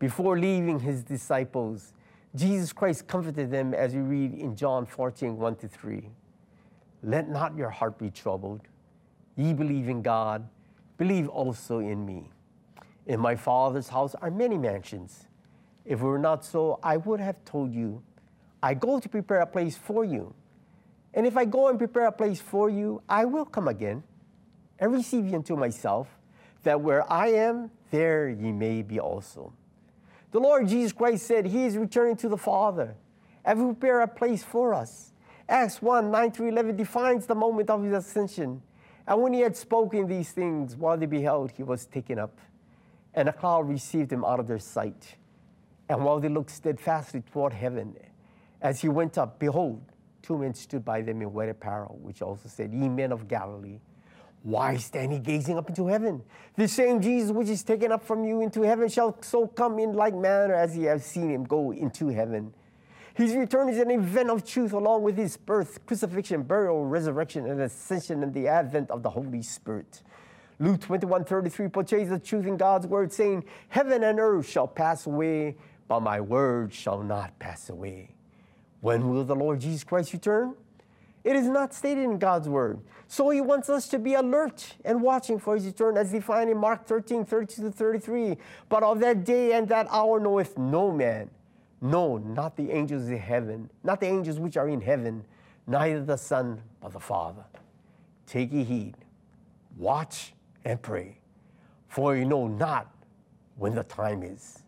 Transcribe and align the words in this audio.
Before 0.00 0.36
leaving 0.36 0.80
his 0.80 1.04
disciples, 1.04 1.92
Jesus 2.34 2.72
Christ 2.72 3.06
comforted 3.06 3.52
them 3.52 3.72
as 3.72 3.94
we 3.94 4.00
read 4.00 4.34
in 4.34 4.56
John 4.56 4.84
14, 4.84 5.36
1 5.36 5.56
to 5.56 5.68
3. 5.68 6.08
Let 7.04 7.28
not 7.28 7.54
your 7.54 7.68
heart 7.68 7.98
be 7.98 8.10
troubled. 8.10 8.62
Ye 9.36 9.52
believe 9.52 9.90
in 9.90 10.00
God, 10.00 10.48
believe 10.96 11.28
also 11.28 11.80
in 11.80 12.06
me. 12.06 12.30
In 13.06 13.20
my 13.20 13.36
Father's 13.36 13.88
house 13.88 14.14
are 14.14 14.30
many 14.30 14.56
mansions. 14.56 15.28
If 15.84 16.00
it 16.00 16.04
were 16.04 16.18
not 16.18 16.46
so, 16.46 16.80
I 16.82 16.96
would 16.96 17.20
have 17.20 17.44
told 17.44 17.74
you, 17.74 18.02
I 18.62 18.72
go 18.72 18.98
to 18.98 19.08
prepare 19.08 19.40
a 19.40 19.46
place 19.46 19.76
for 19.76 20.06
you. 20.06 20.34
And 21.12 21.26
if 21.26 21.36
I 21.36 21.44
go 21.44 21.68
and 21.68 21.78
prepare 21.78 22.06
a 22.06 22.12
place 22.12 22.40
for 22.40 22.70
you, 22.70 23.02
I 23.06 23.26
will 23.26 23.44
come 23.44 23.68
again 23.68 24.02
and 24.78 24.90
receive 24.90 25.26
you 25.26 25.36
unto 25.36 25.56
myself, 25.56 26.08
that 26.62 26.80
where 26.80 27.10
I 27.12 27.28
am, 27.28 27.70
there 27.90 28.30
ye 28.30 28.50
may 28.50 28.80
be 28.80 28.98
also. 28.98 29.52
The 30.30 30.40
Lord 30.40 30.66
Jesus 30.68 30.92
Christ 30.92 31.26
said 31.26 31.44
he 31.44 31.66
is 31.66 31.76
returning 31.76 32.16
to 32.16 32.30
the 32.30 32.38
Father 32.38 32.96
and 33.44 33.58
will 33.58 33.74
prepare 33.74 34.00
a 34.00 34.08
place 34.08 34.42
for 34.42 34.72
us. 34.72 35.12
Acts 35.48 35.82
1 35.82 36.10
9 36.10 36.30
through 36.32 36.48
11 36.48 36.76
defines 36.76 37.26
the 37.26 37.34
moment 37.34 37.70
of 37.70 37.82
his 37.82 37.92
ascension. 37.92 38.62
And 39.06 39.20
when 39.20 39.34
he 39.34 39.40
had 39.40 39.56
spoken 39.56 40.06
these 40.06 40.30
things, 40.30 40.76
while 40.76 40.96
they 40.96 41.06
beheld, 41.06 41.50
he 41.50 41.62
was 41.62 41.84
taken 41.84 42.18
up, 42.18 42.38
and 43.12 43.28
a 43.28 43.32
cloud 43.32 43.68
received 43.68 44.10
him 44.10 44.24
out 44.24 44.40
of 44.40 44.48
their 44.48 44.58
sight. 44.58 45.16
And 45.88 46.02
while 46.04 46.18
they 46.20 46.30
looked 46.30 46.50
steadfastly 46.50 47.22
toward 47.30 47.52
heaven, 47.52 47.94
as 48.62 48.80
he 48.80 48.88
went 48.88 49.18
up, 49.18 49.38
behold, 49.38 49.82
two 50.22 50.38
men 50.38 50.54
stood 50.54 50.84
by 50.84 51.02
them 51.02 51.20
in 51.20 51.32
white 51.34 51.50
apparel, 51.50 51.98
which 52.02 52.22
also 52.22 52.48
said, 52.48 52.72
Ye 52.72 52.88
men 52.88 53.12
of 53.12 53.28
Galilee, 53.28 53.78
why 54.42 54.76
stand 54.76 55.12
ye 55.12 55.18
gazing 55.18 55.58
up 55.58 55.68
into 55.68 55.86
heaven? 55.86 56.22
The 56.56 56.68
same 56.68 57.02
Jesus 57.02 57.30
which 57.30 57.48
is 57.48 57.62
taken 57.62 57.92
up 57.92 58.02
from 58.02 58.24
you 58.24 58.40
into 58.40 58.62
heaven 58.62 58.88
shall 58.88 59.16
so 59.22 59.46
come 59.46 59.78
in 59.78 59.92
like 59.92 60.14
manner 60.14 60.54
as 60.54 60.76
ye 60.76 60.84
have 60.84 61.02
seen 61.02 61.30
him 61.30 61.44
go 61.44 61.72
into 61.72 62.08
heaven. 62.08 62.54
His 63.14 63.36
return 63.36 63.68
is 63.68 63.78
an 63.78 63.92
event 63.92 64.28
of 64.28 64.44
truth 64.44 64.72
along 64.72 65.04
with 65.04 65.16
his 65.16 65.36
birth, 65.36 65.86
crucifixion, 65.86 66.42
burial, 66.42 66.84
resurrection, 66.84 67.46
and 67.46 67.60
ascension, 67.60 68.24
and 68.24 68.34
the 68.34 68.48
advent 68.48 68.90
of 68.90 69.04
the 69.04 69.10
Holy 69.10 69.40
Spirit. 69.40 70.02
Luke 70.58 70.80
21 70.80 71.24
33 71.24 71.68
portrays 71.68 72.08
the 72.08 72.18
truth 72.18 72.46
in 72.46 72.56
God's 72.56 72.88
word, 72.88 73.12
saying, 73.12 73.44
Heaven 73.68 74.02
and 74.02 74.18
earth 74.18 74.48
shall 74.48 74.66
pass 74.66 75.06
away, 75.06 75.56
but 75.86 76.00
my 76.00 76.20
word 76.20 76.72
shall 76.72 77.02
not 77.02 77.38
pass 77.38 77.70
away. 77.70 78.14
When 78.80 79.08
will 79.08 79.24
the 79.24 79.36
Lord 79.36 79.60
Jesus 79.60 79.84
Christ 79.84 80.12
return? 80.12 80.54
It 81.22 81.36
is 81.36 81.46
not 81.46 81.72
stated 81.72 82.04
in 82.04 82.18
God's 82.18 82.48
word. 82.48 82.80
So 83.06 83.30
he 83.30 83.40
wants 83.40 83.70
us 83.70 83.88
to 83.88 83.98
be 83.98 84.14
alert 84.14 84.74
and 84.84 85.00
watching 85.00 85.38
for 85.38 85.54
his 85.54 85.66
return 85.66 85.96
as 85.96 86.10
defined 86.10 86.50
in 86.50 86.58
Mark 86.58 86.84
13, 86.86 87.24
32 87.24 87.62
to 87.62 87.70
33. 87.70 88.36
But 88.68 88.82
of 88.82 88.98
that 89.00 89.24
day 89.24 89.52
and 89.52 89.68
that 89.68 89.86
hour 89.90 90.18
knoweth 90.20 90.58
no 90.58 90.90
man. 90.90 91.30
No, 91.80 92.18
not 92.18 92.56
the 92.56 92.70
angels 92.70 93.08
in 93.08 93.18
heaven, 93.18 93.70
not 93.82 94.00
the 94.00 94.06
angels 94.06 94.38
which 94.38 94.56
are 94.56 94.68
in 94.68 94.80
heaven, 94.80 95.24
neither 95.66 96.02
the 96.02 96.16
Son, 96.16 96.62
but 96.80 96.92
the 96.92 97.00
Father. 97.00 97.44
Take 98.26 98.52
ye 98.52 98.64
heed, 98.64 98.94
watch 99.76 100.32
and 100.64 100.80
pray, 100.80 101.18
for 101.88 102.16
you 102.16 102.24
know 102.24 102.46
not 102.46 102.94
when 103.56 103.74
the 103.74 103.84
time 103.84 104.22
is. 104.22 104.60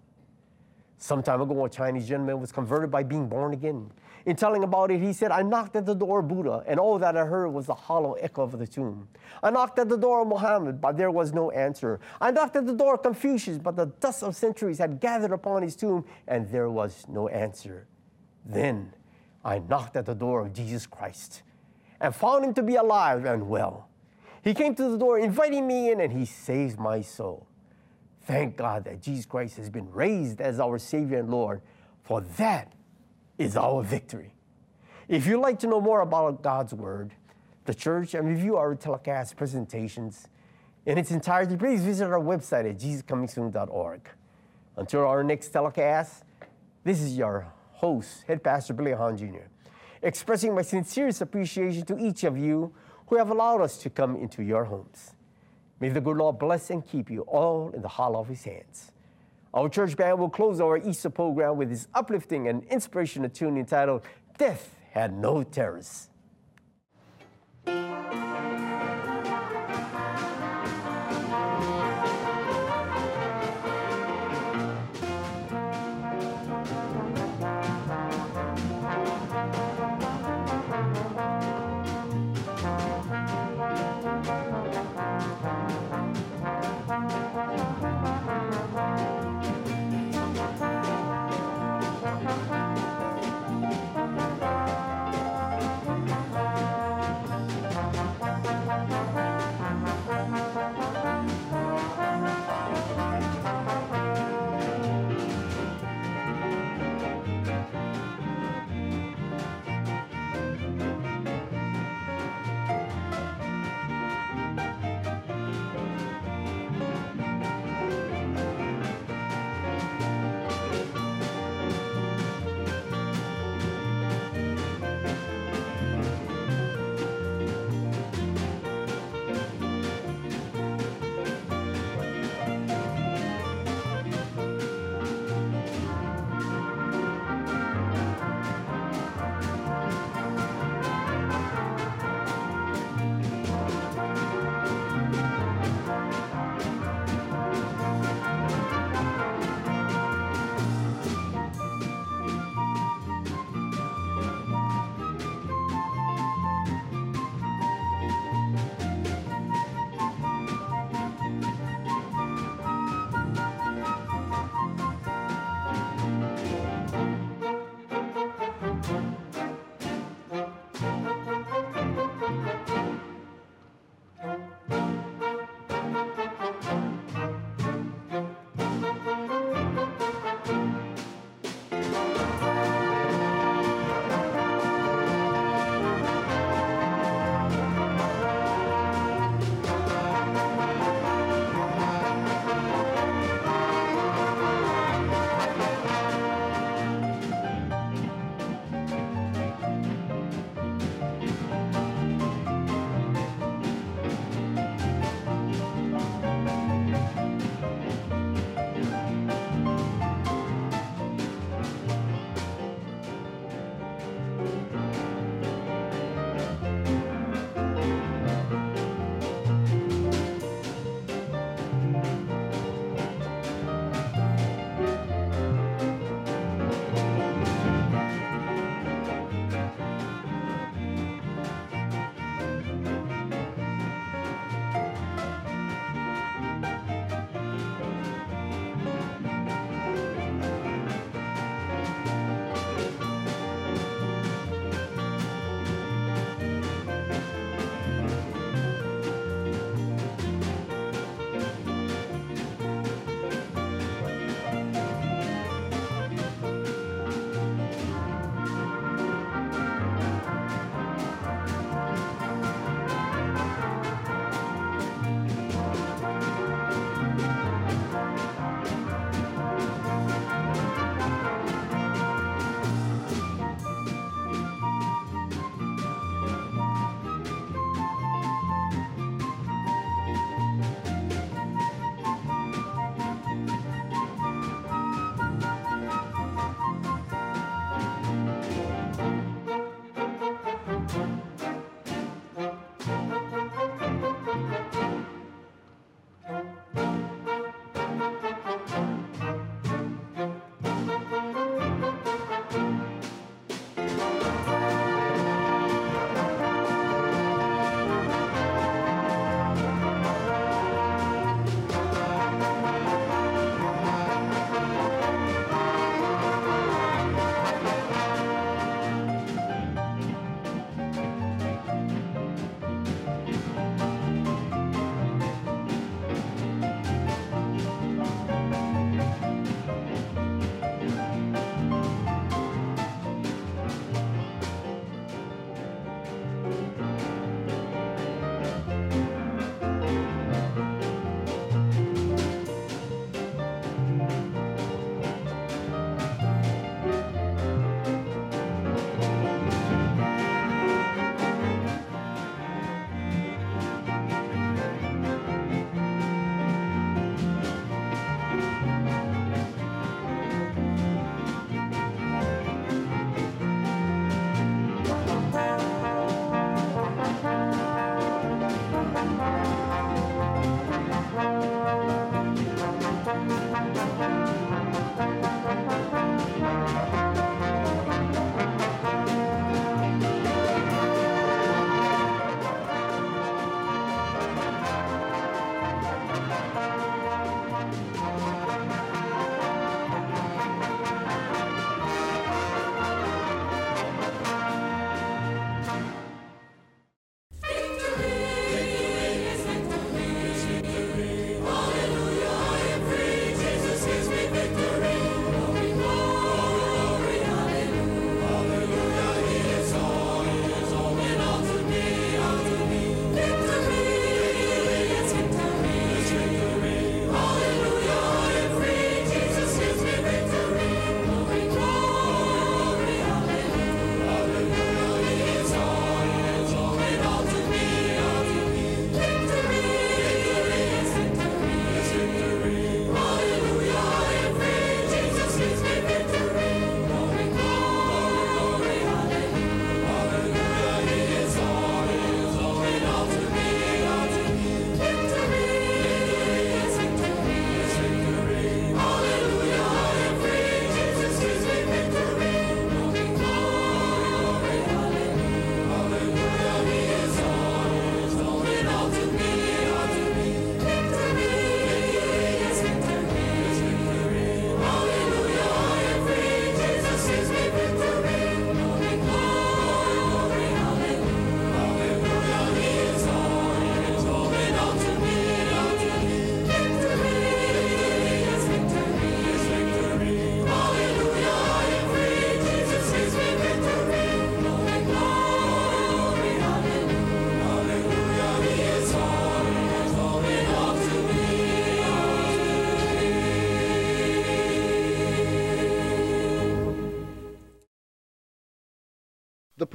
Some 0.99 1.23
time 1.23 1.41
ago, 1.41 1.65
a 1.65 1.69
Chinese 1.71 2.09
gentleman 2.09 2.41
was 2.41 2.53
converted 2.53 2.91
by 2.91 3.03
being 3.03 3.29
born 3.29 3.53
again. 3.53 3.91
In 4.27 4.35
telling 4.35 4.65
about 4.65 4.91
it, 4.91 5.01
he 5.01 5.13
said, 5.13 5.31
I 5.31 5.43
knocked 5.43 5.77
at 5.77 5.87
the 5.87 5.95
door 5.95 6.19
of 6.19 6.27
Buddha, 6.27 6.65
and 6.67 6.81
all 6.81 6.99
that 6.99 7.17
I 7.17 7.25
heard 7.25 7.49
was 7.51 7.67
the 7.67 7.75
hollow 7.75 8.15
echo 8.15 8.43
of 8.43 8.59
the 8.59 8.67
tomb. 8.67 9.07
I 9.41 9.51
knocked 9.51 9.79
at 9.79 9.89
the 9.89 9.97
door 9.97 10.23
of 10.23 10.27
Muhammad, 10.29 10.81
but 10.81 10.97
there 10.97 11.13
was 11.13 11.33
no 11.33 11.53
answer. 11.53 12.01
I 12.21 12.33
knocked 12.33 12.57
at 12.57 12.67
the 12.67 12.75
door 12.75 12.95
of 12.95 13.05
Confucius, 13.05 13.59
but 13.59 13.77
the 13.77 13.87
dust 13.87 14.25
of 14.25 14.35
centuries 14.35 14.79
had 14.79 14.99
gathered 14.99 15.31
upon 15.31 15.63
his 15.63 15.77
tomb, 15.77 16.05
and 16.27 16.51
there 16.51 16.69
was 16.69 17.07
no 17.09 17.29
answer. 17.29 17.87
Then 18.45 18.93
I 19.45 19.61
knocked 19.61 19.97
at 19.97 20.07
the 20.07 20.15
door 20.15 20.41
of 20.41 20.53
Jesus 20.53 20.89
Christ 20.89 21.43
and 22.01 22.13
found 22.13 22.45
him 22.45 22.55
to 22.55 22.65
be 22.65 22.75
alive 22.75 23.25
and 23.25 23.49
well. 23.49 23.89
He 24.43 24.55
came 24.55 24.75
to 24.75 24.89
the 24.89 24.99
door, 24.99 25.21
inviting 25.21 25.69
me 25.69 25.93
in, 25.93 26.01
and 26.01 26.13
he 26.13 26.25
saved 26.25 26.81
my 26.81 27.01
soul. 27.01 27.47
Thank 28.23 28.57
God 28.57 28.87
that 28.87 29.01
Jesus 29.01 29.25
Christ 29.25 29.57
has 29.57 29.71
been 29.71 29.89
raised 29.93 30.41
as 30.41 30.59
our 30.59 30.81
Savior 30.81 31.19
and 31.19 31.31
Lord, 31.31 31.63
for 32.03 32.23
that 32.39 32.73
is 33.39 33.57
our 33.57 33.83
victory. 33.83 34.33
If 35.09 35.27
you'd 35.27 35.41
like 35.41 35.59
to 35.61 35.67
know 35.67 35.81
more 35.81 36.01
about 36.01 36.43
God's 36.43 36.75
Word, 36.75 37.13
the 37.65 37.75
church, 37.75 38.15
and 38.15 38.29
review 38.29 38.57
our 38.57 38.75
telecast 38.75 39.37
presentations 39.37 40.29
in 40.85 40.99
its 40.99 41.11
entirety, 41.11 41.57
please 41.57 41.83
visit 41.83 42.07
our 42.07 42.21
website 42.21 42.69
at 42.69 42.79
jesuscomingsoon.org. 42.79 44.01
Until 44.77 45.07
our 45.07 45.25
next 45.25 45.49
telecast, 45.49 46.25
this 46.85 47.01
is 47.01 47.17
your 47.17 47.53
host, 47.73 48.25
Head 48.27 48.43
Pastor 48.43 48.75
Billy 48.75 48.93
Hahn 48.93 49.17
Jr., 49.17 49.49
expressing 50.03 50.55
my 50.55 50.63
sincerest 50.63 51.21
appreciation 51.21 51.85
to 51.87 51.99
each 51.99 52.25
of 52.25 52.37
you 52.37 52.73
who 53.07 53.17
have 53.17 53.31
allowed 53.31 53.61
us 53.61 53.79
to 53.79 53.91
come 53.91 54.17
into 54.17 54.43
your 54.43 54.65
homes. 54.65 55.15
May 55.81 55.89
the 55.91 56.01
good 56.01 56.17
Lord 56.17 56.39
bless 56.39 56.71
and 56.71 56.87
keep 56.87 57.11
you 57.11 57.23
all 57.23 57.71
in 57.71 57.83
the 57.83 57.89
hollow 57.89 58.21
of 58.21 58.29
his 58.29 58.45
hands. 58.45 58.93
Our 59.57 59.71
church 59.71 59.97
band 59.97 60.19
will 60.19 60.29
close 60.29 60.61
our 60.61 60.77
Easter 60.77 61.09
program 61.09 61.57
with 61.57 61.71
this 61.71 61.89
uplifting 61.95 62.49
and 62.49 62.63
inspirational 62.65 63.31
tune 63.31 63.57
entitled 63.57 64.03
Death 64.37 64.77
Had 64.91 65.15
No 65.15 65.43
Terrors. 65.45 66.11